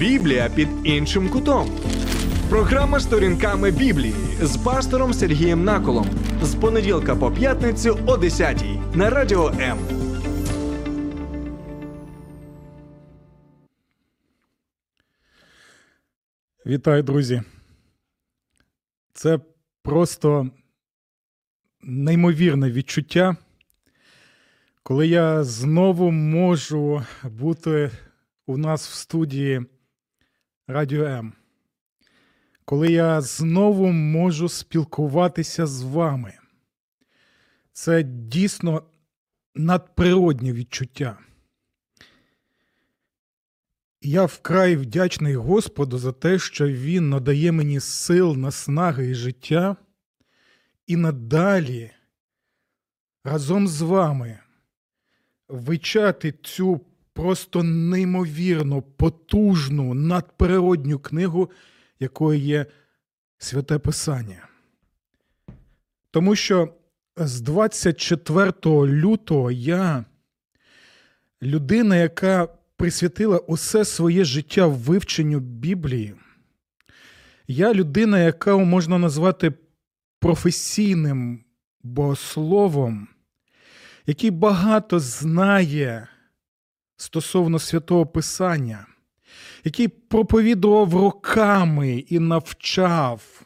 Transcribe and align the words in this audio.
Біблія 0.00 0.48
під 0.48 0.68
іншим 0.84 1.28
кутом. 1.28 1.70
Програма 2.48 3.00
сторінками 3.00 3.70
Біблії 3.70 4.14
з 4.42 4.56
пастором 4.56 5.14
Сергієм 5.14 5.64
Наколом 5.64 6.06
з 6.42 6.54
понеділка 6.54 7.16
по 7.16 7.30
п'ятницю 7.30 7.98
о 8.06 8.16
10 8.16 8.64
на 8.94 9.10
радіо 9.10 9.48
М. 9.48 9.78
Вітаю, 16.66 17.02
друзі. 17.02 17.42
Це 19.12 19.38
просто 19.82 20.50
неймовірне 21.82 22.70
відчуття, 22.70 23.36
коли 24.82 25.06
я 25.06 25.44
знову 25.44 26.10
можу 26.10 27.02
бути 27.24 27.90
у 28.46 28.56
нас 28.56 28.88
в 28.88 28.94
студії 28.94 29.66
Радіо 30.72 31.04
М. 31.04 31.32
Коли 32.64 32.92
я 32.92 33.20
знову 33.20 33.86
можу 33.92 34.48
спілкуватися 34.48 35.66
з 35.66 35.82
вами. 35.82 36.32
Це 37.72 38.02
дійсно 38.02 38.82
надприродні 39.54 40.52
відчуття. 40.52 41.18
Я 44.02 44.24
вкрай 44.24 44.76
вдячний 44.76 45.34
Господу 45.36 45.98
за 45.98 46.12
те, 46.12 46.38
що 46.38 46.68
Він 46.68 47.08
надає 47.08 47.52
мені 47.52 47.80
сил, 47.80 48.36
наснаги 48.36 49.10
і 49.10 49.14
життя, 49.14 49.76
і 50.86 50.96
надалі 50.96 51.90
разом 53.24 53.68
з 53.68 53.80
вами 53.80 54.38
вичати 55.48 56.32
цю 56.32 56.80
просто 57.20 57.62
неймовірно 57.62 58.82
потужну 58.82 59.94
надприродню 59.94 60.98
книгу, 60.98 61.50
якою 62.00 62.40
є 62.40 62.66
Святе 63.38 63.78
Писання. 63.78 64.48
Тому 66.10 66.36
що 66.36 66.74
з 67.16 67.40
24 67.40 68.52
лютого 68.86 69.50
я 69.50 70.04
людина, 71.42 71.96
яка 71.96 72.48
присвятила 72.76 73.38
усе 73.38 73.84
своє 73.84 74.24
життя 74.24 74.66
вивченню 74.66 75.40
Біблії. 75.40 76.14
Я 77.48 77.74
людина, 77.74 78.18
яка 78.20 78.56
можна 78.56 78.98
назвати 78.98 79.52
професійним 80.20 81.44
богословом, 81.82 83.08
який 84.06 84.30
багато 84.30 85.00
знає 85.00 86.08
стосовно 87.00 87.58
святого 87.58 88.06
Писання, 88.06 88.86
який 89.64 89.88
проповідував 89.88 90.94
роками 90.94 91.90
і 91.90 92.18
навчав 92.18 93.42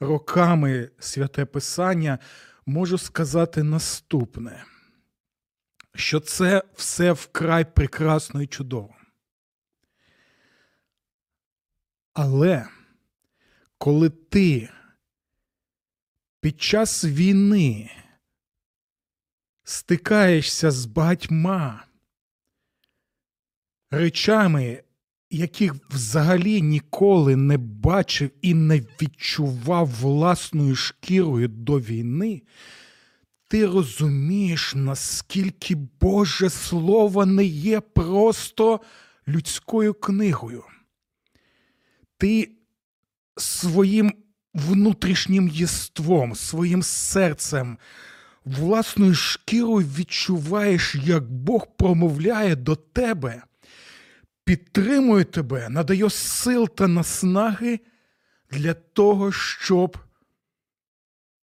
роками 0.00 0.90
святе 0.98 1.44
Писання, 1.44 2.18
можу 2.66 2.98
сказати 2.98 3.62
наступне 3.62 4.64
що 5.94 6.20
це 6.20 6.62
все 6.74 7.12
вкрай 7.12 7.74
прекрасно 7.74 8.42
і 8.42 8.46
чудово. 8.46 8.94
Але 12.14 12.68
коли 13.78 14.10
ти 14.10 14.68
під 16.40 16.62
час 16.62 17.04
війни 17.04 17.90
стикаєшся 19.64 20.70
з 20.70 20.86
багатьма 20.86 21.84
речами, 23.92 24.82
яких 25.30 25.74
взагалі 25.90 26.62
ніколи 26.62 27.36
не 27.36 27.58
бачив 27.58 28.30
і 28.42 28.54
не 28.54 28.80
відчував 29.02 29.90
власною 30.00 30.76
шкірою 30.76 31.48
до 31.48 31.80
війни, 31.80 32.42
ти 33.48 33.66
розумієш, 33.66 34.72
наскільки 34.76 35.74
Боже 36.00 36.50
Слово 36.50 37.26
не 37.26 37.44
є 37.44 37.80
просто 37.80 38.80
людською 39.28 39.94
книгою. 39.94 40.64
Ти 42.18 42.50
своїм 43.36 44.12
внутрішнім 44.54 45.48
єством, 45.48 46.34
своїм 46.34 46.82
серцем, 46.82 47.78
власною 48.44 49.14
шкірою 49.14 49.86
відчуваєш, 49.86 50.94
як 50.94 51.32
Бог 51.32 51.66
промовляє 51.76 52.56
до 52.56 52.76
тебе, 52.76 53.42
підтримує 54.44 55.24
тебе, 55.24 55.68
надає 55.68 56.10
сил 56.10 56.68
та 56.68 56.88
наснаги 56.88 57.80
для 58.50 58.74
того, 58.74 59.32
щоб 59.32 59.98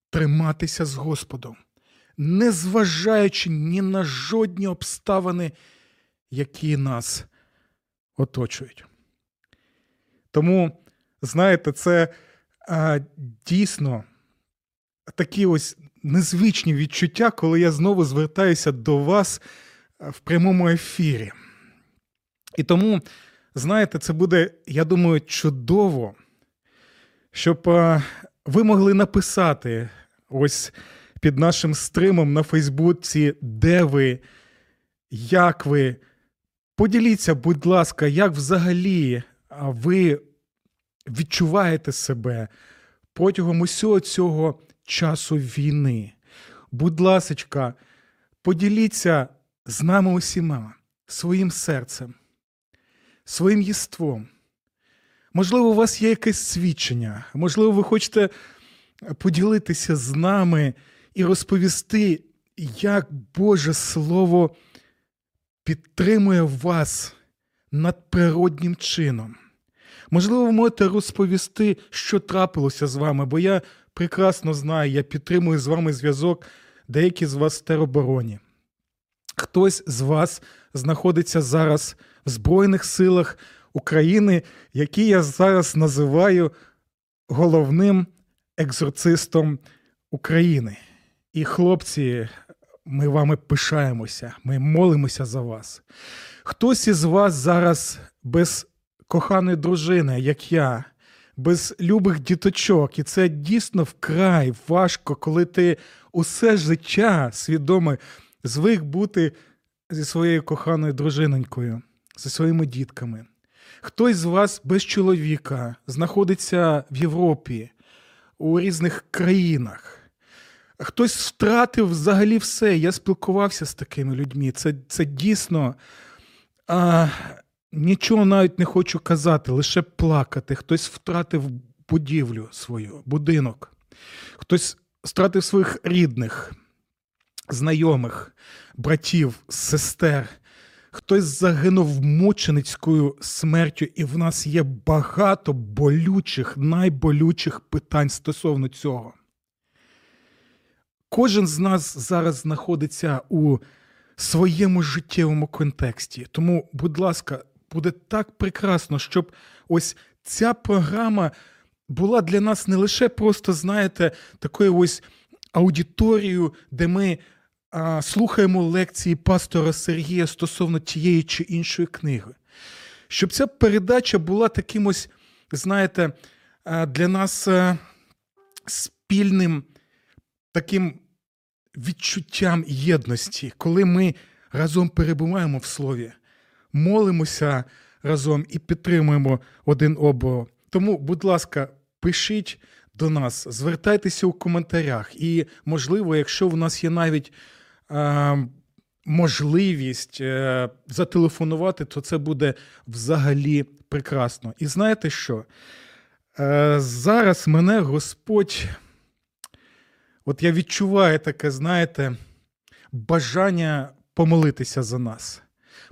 триматися 0.09 0.85
з 0.85 0.95
Господом 0.95 1.57
незважаючи 2.17 3.49
ні 3.49 3.81
на 3.81 4.03
жодні 4.03 4.67
обставини, 4.67 5.51
які 6.31 6.77
нас 6.77 7.25
оточують. 8.17 8.85
Тому, 10.31 10.83
знаєте, 11.21 11.71
це 11.71 12.13
а, 12.69 12.99
дійсно 13.45 14.03
такі 15.15 15.45
ось 15.45 15.77
незвичні 16.03 16.73
відчуття, 16.73 17.31
коли 17.31 17.59
я 17.59 17.71
знову 17.71 18.05
звертаюся 18.05 18.71
до 18.71 18.97
вас 18.97 19.41
в 19.99 20.19
прямому 20.19 20.69
ефірі. 20.69 21.31
І 22.57 22.63
тому, 22.63 23.01
знаєте, 23.55 23.99
це 23.99 24.13
буде, 24.13 24.51
я 24.67 24.83
думаю, 24.85 25.21
чудово, 25.21 26.15
щоб 27.31 27.61
ви 28.45 28.63
могли 28.63 28.93
написати 28.93 29.89
ось 30.29 30.73
під 31.21 31.39
нашим 31.39 31.73
стримом 31.73 32.33
на 32.33 32.43
Фейсбуці, 32.43 33.33
де 33.41 33.83
ви, 33.83 34.19
як 35.11 35.65
ви. 35.65 35.95
Поділіться, 36.75 37.35
будь 37.35 37.65
ласка, 37.65 38.07
як 38.07 38.31
взагалі 38.31 39.23
ви 39.59 40.21
відчуваєте 41.07 41.91
себе 41.91 42.47
протягом 43.13 43.61
усього 43.61 43.99
цього 43.99 44.59
часу 44.83 45.35
війни. 45.35 46.13
Будь 46.71 46.99
ласка, 46.99 47.73
поділіться 48.41 49.27
з 49.65 49.81
нами 49.81 50.13
усіма 50.13 50.73
своїм 51.07 51.51
серцем, 51.51 52.13
своїм 53.27 53.61
єством. 53.61 54.27
Можливо, 55.33 55.69
у 55.69 55.73
вас 55.73 56.01
є 56.01 56.09
якесь 56.09 56.37
свідчення, 56.37 57.25
можливо, 57.33 57.71
ви 57.71 57.83
хочете 57.83 58.29
поділитися 59.17 59.95
з 59.95 60.15
нами 60.15 60.73
і 61.13 61.25
розповісти, 61.25 62.23
як 62.81 63.07
Боже 63.35 63.73
Слово 63.73 64.55
підтримує 65.63 66.41
вас 66.41 67.15
надприроднім 67.71 68.75
чином. 68.75 69.35
Можливо, 70.11 70.45
ви 70.45 70.51
можете 70.51 70.87
розповісти, 70.87 71.77
що 71.89 72.19
трапилося 72.19 72.87
з 72.87 72.95
вами, 72.95 73.25
бо 73.25 73.39
я 73.39 73.61
прекрасно 73.93 74.53
знаю, 74.53 74.91
я 74.91 75.03
підтримую 75.03 75.59
з 75.59 75.67
вами 75.67 75.93
зв'язок, 75.93 76.45
деякі 76.87 77.25
з 77.25 77.33
вас 77.33 77.57
в 77.57 77.61
теробороні. 77.61 78.39
Хтось 79.35 79.83
з 79.87 80.01
вас 80.01 80.41
знаходиться 80.73 81.41
зараз 81.41 81.95
в 82.27 82.29
Збройних 82.29 82.85
силах 82.85 83.37
України, 83.73 84.43
які 84.73 85.07
я 85.07 85.23
зараз 85.23 85.75
називаю 85.75 86.51
головним 87.27 88.07
екзорцистом 88.57 89.59
України. 90.11 90.77
І 91.33 91.45
хлопці, 91.45 92.29
ми 92.85 93.07
вами 93.07 93.37
пишаємося, 93.37 94.33
ми 94.43 94.59
молимося 94.59 95.25
за 95.25 95.41
вас. 95.41 95.81
Хтось 96.43 96.87
із 96.87 97.03
вас 97.03 97.33
зараз 97.33 97.99
без 98.23 98.67
коханої 99.07 99.57
дружини, 99.57 100.19
як 100.19 100.51
я, 100.51 100.83
без 101.37 101.75
любих 101.79 102.19
діточок, 102.19 102.99
і 102.99 103.03
це 103.03 103.29
дійсно 103.29 103.83
вкрай 103.83 104.53
важко, 104.67 105.15
коли 105.15 105.45
ти 105.45 105.77
усе 106.11 106.57
життя 106.57 107.29
свідомо 107.33 107.97
звик 108.43 108.83
бути 108.83 109.31
зі 109.89 110.05
своєю 110.05 110.43
коханою 110.43 110.93
дружинонькою, 110.93 111.81
зі 112.17 112.29
своїми 112.29 112.65
дітками. 112.65 113.25
Хтось 113.81 114.17
з 114.17 114.23
вас 114.23 114.61
без 114.63 114.83
чоловіка 114.83 115.75
знаходиться 115.87 116.83
в 116.91 116.97
Європі, 116.97 117.71
у 118.37 118.59
різних 118.59 119.05
країнах. 119.11 119.99
Хтось 120.79 121.15
втратив 121.15 121.89
взагалі 121.89 122.37
все. 122.37 122.77
Я 122.77 122.91
спілкувався 122.91 123.65
з 123.65 123.73
такими 123.73 124.15
людьми. 124.15 124.51
Це 124.51 124.73
це 124.87 125.05
дійсно 125.05 125.75
а, 126.67 127.07
нічого 127.71 128.25
навіть 128.25 128.59
не 128.59 128.65
хочу 128.65 128.99
казати, 128.99 129.51
лише 129.51 129.81
плакати. 129.81 130.55
Хтось 130.55 130.89
втратив 130.89 131.43
будівлю 131.89 132.49
свою, 132.51 133.01
будинок, 133.05 133.71
хтось 134.37 134.77
втратив 135.03 135.43
своїх 135.43 135.77
рідних, 135.83 136.53
знайомих, 137.49 138.35
братів, 138.75 139.35
сестер. 139.49 140.29
Хтось 140.91 141.23
загинув 141.23 142.01
мученицькою 142.01 143.15
смертю, 143.21 143.85
і 143.95 144.03
в 144.03 144.17
нас 144.17 144.47
є 144.47 144.63
багато 144.63 145.53
болючих, 145.53 146.57
найболючих 146.57 147.59
питань 147.59 148.09
стосовно 148.09 148.67
цього. 148.67 149.13
Кожен 151.09 151.47
з 151.47 151.59
нас 151.59 151.97
зараз 151.97 152.35
знаходиться 152.35 153.21
у 153.29 153.57
своєму 154.15 154.81
життєвому 154.81 155.47
контексті. 155.47 156.27
Тому, 156.31 156.69
будь 156.73 156.97
ласка, 156.97 157.43
буде 157.71 157.91
так 157.91 158.31
прекрасно, 158.31 158.99
щоб 158.99 159.31
ось 159.67 159.97
ця 160.23 160.53
програма 160.53 161.31
була 161.89 162.21
для 162.21 162.41
нас 162.41 162.67
не 162.67 162.75
лише 162.75 163.09
просто, 163.09 163.53
знаєте, 163.53 164.11
такою 164.39 164.77
ось 164.77 165.03
аудиторією, 165.51 166.53
де 166.71 166.87
ми 166.87 167.17
а, 167.71 168.01
слухаємо 168.01 168.63
лекції 168.63 169.15
пастора 169.15 169.73
Сергія 169.73 170.27
стосовно 170.27 170.79
тієї 170.79 171.23
чи 171.23 171.43
іншої 171.43 171.87
книги. 171.87 172.35
Щоб 173.07 173.33
ця 173.33 173.47
передача 173.47 174.17
була 174.17 174.47
таким 174.47 174.87
ось, 174.87 175.09
знаєте, 175.51 176.11
для 176.87 177.07
нас 177.07 177.47
спільним 178.65 179.63
таким 180.51 180.99
відчуттям 181.77 182.63
єдності, 182.67 183.53
коли 183.57 183.85
ми 183.85 184.15
разом 184.51 184.89
перебуваємо 184.89 185.57
в 185.57 185.65
слові, 185.65 186.11
молимося 186.73 187.63
разом 188.03 188.45
і 188.49 188.59
підтримуємо 188.59 189.39
один 189.65 189.97
одного. 189.99 190.47
Тому, 190.69 190.97
будь 190.97 191.23
ласка, 191.23 191.69
пишіть 191.99 192.59
до 192.93 193.09
нас, 193.09 193.47
звертайтеся 193.49 194.27
у 194.27 194.33
коментарях, 194.33 195.15
і, 195.15 195.45
можливо, 195.65 196.15
якщо 196.15 196.47
в 196.47 196.57
нас 196.57 196.83
є 196.83 196.89
навіть 196.89 197.27
е, 197.27 197.56
можливість 199.05 200.21
е, 200.21 200.69
зателефонувати, 200.87 201.85
то 201.85 202.01
це 202.01 202.17
буде 202.17 202.53
взагалі 202.87 203.63
прекрасно. 203.63 204.53
І 204.59 204.65
знаєте 204.65 205.09
що? 205.09 205.45
Е, 206.39 206.75
Зараз 206.79 207.47
мене 207.47 207.79
Господь. 207.79 208.65
От 210.25 210.43
я 210.43 210.51
відчуваю 210.51 211.19
таке, 211.19 211.51
знаєте, 211.51 212.15
бажання 212.91 213.89
помолитися 214.13 214.83
за 214.83 214.99
нас, 214.99 215.41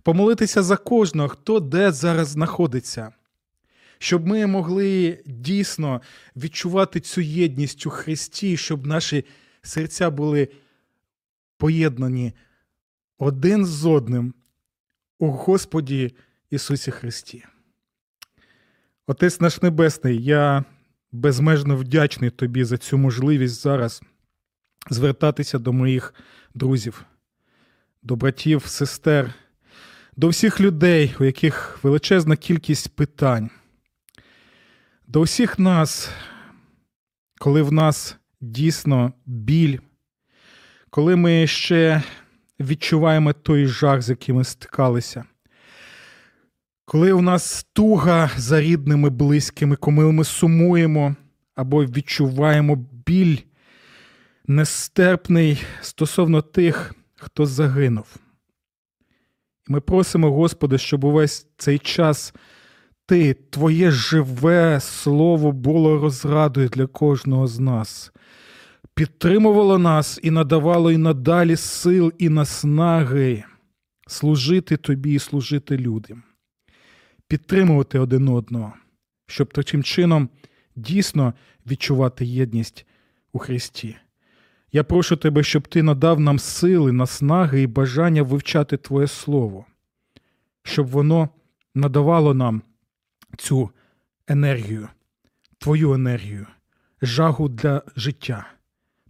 помолитися 0.04 0.64
за 0.64 0.78
кожного, 0.78 1.30
хто 1.30 1.60
де 1.60 1.92
зараз 1.92 2.28
знаходиться, 2.28 3.12
щоб 3.98 4.28
ми 4.28 4.46
могли 4.46 5.20
дійсно 5.26 6.02
відчувати 6.36 7.00
цю 7.00 7.22
єдність 7.22 7.86
у 7.86 7.90
Христі, 7.90 8.58
щоб 8.58 8.88
наші 8.88 9.26
серця 9.62 10.10
були 10.10 10.48
поєднані 11.58 12.34
один 13.18 13.66
з 13.66 13.86
одним 13.86 14.34
у 15.20 15.32
Господі 15.32 16.16
Ісусі 16.50 16.92
Христі. 16.92 17.46
Отець 19.08 19.42
наш 19.42 19.62
Небесний, 19.62 20.24
я 20.24 20.64
безмежно 21.12 21.78
вдячний 21.78 22.30
Тобі 22.30 22.64
за 22.64 22.78
цю 22.78 22.98
можливість 22.98 23.62
зараз 23.62 24.02
звертатися 24.90 25.60
до 25.60 25.74
моїх 25.74 26.14
друзів, 26.54 27.06
до 28.04 28.16
братів, 28.16 28.66
сестер, 28.66 29.34
до 30.18 30.28
всіх 30.28 30.62
людей, 30.62 31.16
у 31.20 31.24
яких 31.24 31.80
величезна 31.84 32.36
кількість 32.36 32.96
питань, 32.96 33.50
до 35.08 35.22
всіх 35.22 35.60
нас, 35.60 36.10
коли 37.40 37.62
в 37.62 37.72
нас 37.72 38.18
дійсно 38.42 39.14
біль, 39.26 39.80
коли 40.96 41.16
ми 41.16 41.48
ще 41.48 42.04
відчуваємо 42.60 43.34
той 43.34 43.66
жах, 43.66 44.02
з 44.02 44.10
яким 44.10 44.36
ми 44.36 44.44
стикалися. 44.44 45.24
Коли 46.86 47.12
у 47.12 47.22
нас 47.22 47.68
туга 47.74 48.30
за 48.38 48.62
рідними, 48.62 49.10
близькими, 49.10 49.76
коли 49.76 50.12
ми 50.12 50.24
сумуємо 50.24 51.16
або 51.56 51.86
відчуваємо 51.86 52.76
біль 53.06 53.38
нестерпний 54.48 55.64
стосовно 55.82 56.42
тих, 56.42 56.96
хто 57.16 57.46
загинув. 57.46 58.16
І 59.70 59.74
ми 59.74 59.82
просимо, 59.82 60.32
Господи, 60.32 60.78
щоб 60.78 61.04
увесь 61.04 61.48
цей 61.58 61.80
час 61.80 62.34
Ти, 63.06 63.34
Твоє 63.34 63.92
живе 63.92 64.80
Слово 64.80 65.52
було 65.52 66.00
розрадою 66.00 66.70
для 66.70 66.88
кожного 66.88 67.48
з 67.48 67.60
нас, 67.60 68.12
підтримувало 68.96 69.78
нас 69.78 70.20
і 70.24 70.32
надавало 70.32 70.92
і 70.92 70.98
надалі 70.98 71.56
сил 71.56 72.14
і 72.18 72.30
наснаги 72.30 73.44
служити 74.08 74.78
Тобі 74.78 75.14
і 75.14 75.20
служити 75.20 75.78
людям, 75.78 76.24
підтримувати 77.28 78.00
один 78.00 78.28
одного, 78.28 78.74
щоб 79.28 79.54
таким 79.54 79.84
чином 79.84 80.30
дійсно 80.76 81.34
відчувати 81.68 82.26
єдність 82.26 82.86
у 83.34 83.40
Христі. 83.40 83.96
Я 84.72 84.84
прошу 84.84 85.16
тебе, 85.16 85.44
щоб 85.44 85.68
ти 85.68 85.84
надав 85.84 86.20
нам 86.20 86.40
сили, 86.40 86.92
наснаги 86.92 87.62
і 87.62 87.68
бажання 87.68 88.24
вивчати 88.24 88.78
Твоє 88.78 89.08
Слово, 89.08 89.66
щоб 90.64 90.88
воно 90.88 91.30
надавало 91.76 92.34
нам 92.34 92.62
цю 93.38 93.70
енергію, 94.28 94.88
Твою 95.58 95.94
енергію, 95.94 96.48
жагу 97.02 97.50
для 97.50 97.82
життя, 97.96 98.55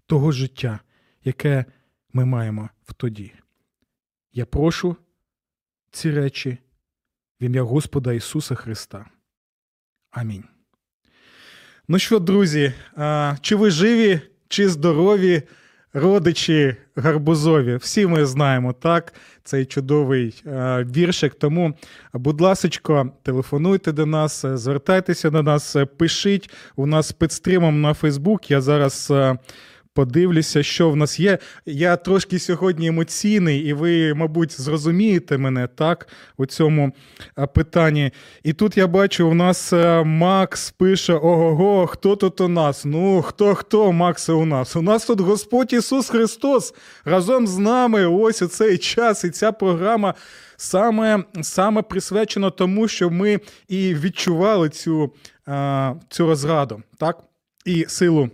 того 0.08 0.32
життя, 0.32 0.80
яке 1.24 1.66
ми 2.14 2.26
маємо 2.26 2.70
в 2.86 2.94
тоді. 2.94 3.34
Я 4.34 4.46
прошу 4.46 4.96
ці 5.92 6.12
речі 6.12 6.58
в 7.42 7.44
ім'я 7.44 7.62
Господа 7.62 8.14
Ісуса 8.14 8.56
Христа. 8.56 9.06
Амінь. 10.12 10.44
Ну 11.88 12.00
що, 12.00 12.20
друзі, 12.20 12.74
чи 13.42 13.56
ви 13.56 13.72
живі? 13.72 14.22
чи 14.48 14.70
здорові 14.70 15.44
родичі 15.94 16.76
гарбузові. 16.96 17.76
Всі 17.76 18.08
ми 18.08 18.26
знаємо 18.26 18.74
так, 18.74 19.14
цей 19.44 19.66
чудовий 19.66 20.44
віршик. 20.96 21.36
Тому, 21.36 21.74
будь 22.14 22.42
ласка, 22.42 23.10
телефонуйте 23.24 23.92
до 23.92 24.06
нас, 24.06 24.46
звертайтеся 24.46 25.30
до 25.30 25.44
нас, 25.44 25.76
пишіть 25.98 26.50
у 26.76 26.86
нас 26.86 27.12
під 27.12 27.32
стримом 27.32 27.82
на 27.82 27.94
Фейсбук. 27.94 28.52
Я 28.52 28.62
зараз. 28.62 29.12
Подивлюся, 29.96 30.64
що 30.64 30.90
в 30.90 30.96
нас 30.96 31.20
є. 31.20 31.38
Я 31.66 31.96
трошки 31.96 32.40
сьогодні 32.40 32.88
емоційний, 32.88 33.60
і 33.60 33.74
ви, 33.74 34.14
мабуть, 34.14 34.62
зрозумієте 34.62 35.38
мене 35.38 35.68
так 35.68 36.08
у 36.38 36.46
цьому 36.46 36.92
питанні. 37.54 38.12
І 38.44 38.54
тут 38.54 38.78
я 38.78 38.88
бачу, 38.88 39.30
у 39.30 39.34
нас 39.34 39.74
е, 39.74 40.04
Макс 40.04 40.72
пише: 40.72 41.14
Ого, 41.14 41.88
хто 41.88 42.16
тут 42.16 42.42
у 42.42 42.48
нас? 42.48 42.86
Ну, 42.86 43.22
хто 43.22 43.56
хто, 43.56 43.92
Макс, 43.92 44.30
у 44.30 44.46
нас? 44.46 44.76
У 44.76 44.82
нас 44.82 45.06
тут 45.06 45.20
Господь 45.20 45.74
Ісус 45.74 46.10
Христос 46.10 46.74
разом 47.06 47.48
з 47.48 47.58
нами. 47.58 48.06
Ось 48.06 48.42
у 48.42 48.48
цей 48.48 48.78
час, 48.78 49.24
і 49.24 49.30
ця 49.30 49.52
програма. 49.52 50.14
Саме 50.58 51.24
саме 51.42 51.82
присвячено 51.82 52.52
тому, 52.52 52.88
що 52.88 53.10
ми 53.10 53.40
і 53.68 53.96
відчували 53.96 54.70
цю 54.70 55.14
цю 56.10 56.28
розраду, 56.28 56.84
так? 56.98 57.20
І 57.66 57.86
силу 57.88 58.30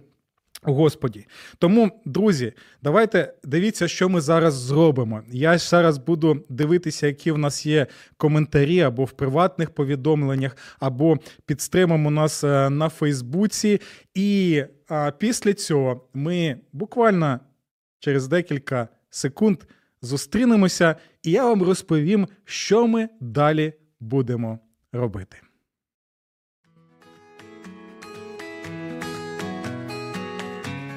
Господі. 0.63 1.27
Тому, 1.57 2.01
друзі, 2.05 2.53
давайте 2.81 3.33
дивіться, 3.43 3.87
що 3.87 4.09
ми 4.09 4.21
зараз 4.21 4.53
зробимо. 4.53 5.21
Я 5.31 5.57
зараз 5.57 5.97
буду 5.97 6.45
дивитися, 6.49 7.07
які 7.07 7.31
в 7.31 7.37
нас 7.37 7.65
є 7.65 7.87
коментарі 8.17 8.81
або 8.81 9.05
в 9.05 9.11
приватних 9.11 9.69
повідомленнях, 9.69 10.57
або 10.79 11.17
під 11.45 11.61
стримом 11.61 12.05
у 12.05 12.11
нас 12.11 12.43
е, 12.43 12.69
на 12.69 12.89
Фейсбуці. 12.89 13.81
І 14.13 14.63
а, 14.87 15.11
після 15.11 15.53
цього 15.53 16.07
ми 16.13 16.57
буквально 16.73 17.39
через 17.99 18.27
декілька 18.27 18.87
секунд 19.09 19.57
зустрінемося, 20.01 20.95
і 21.23 21.31
я 21.31 21.45
вам 21.45 21.63
розповім, 21.63 22.27
що 22.45 22.87
ми 22.87 23.09
далі 23.19 23.73
будемо 23.99 24.59
робити. 24.91 25.37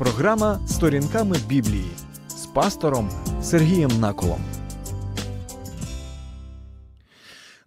Програма 0.00 0.60
Сторінками 0.68 1.36
Біблії 1.48 1.90
з 2.28 2.46
пастором 2.46 3.10
Сергієм 3.42 3.90
Наколом. 4.00 4.40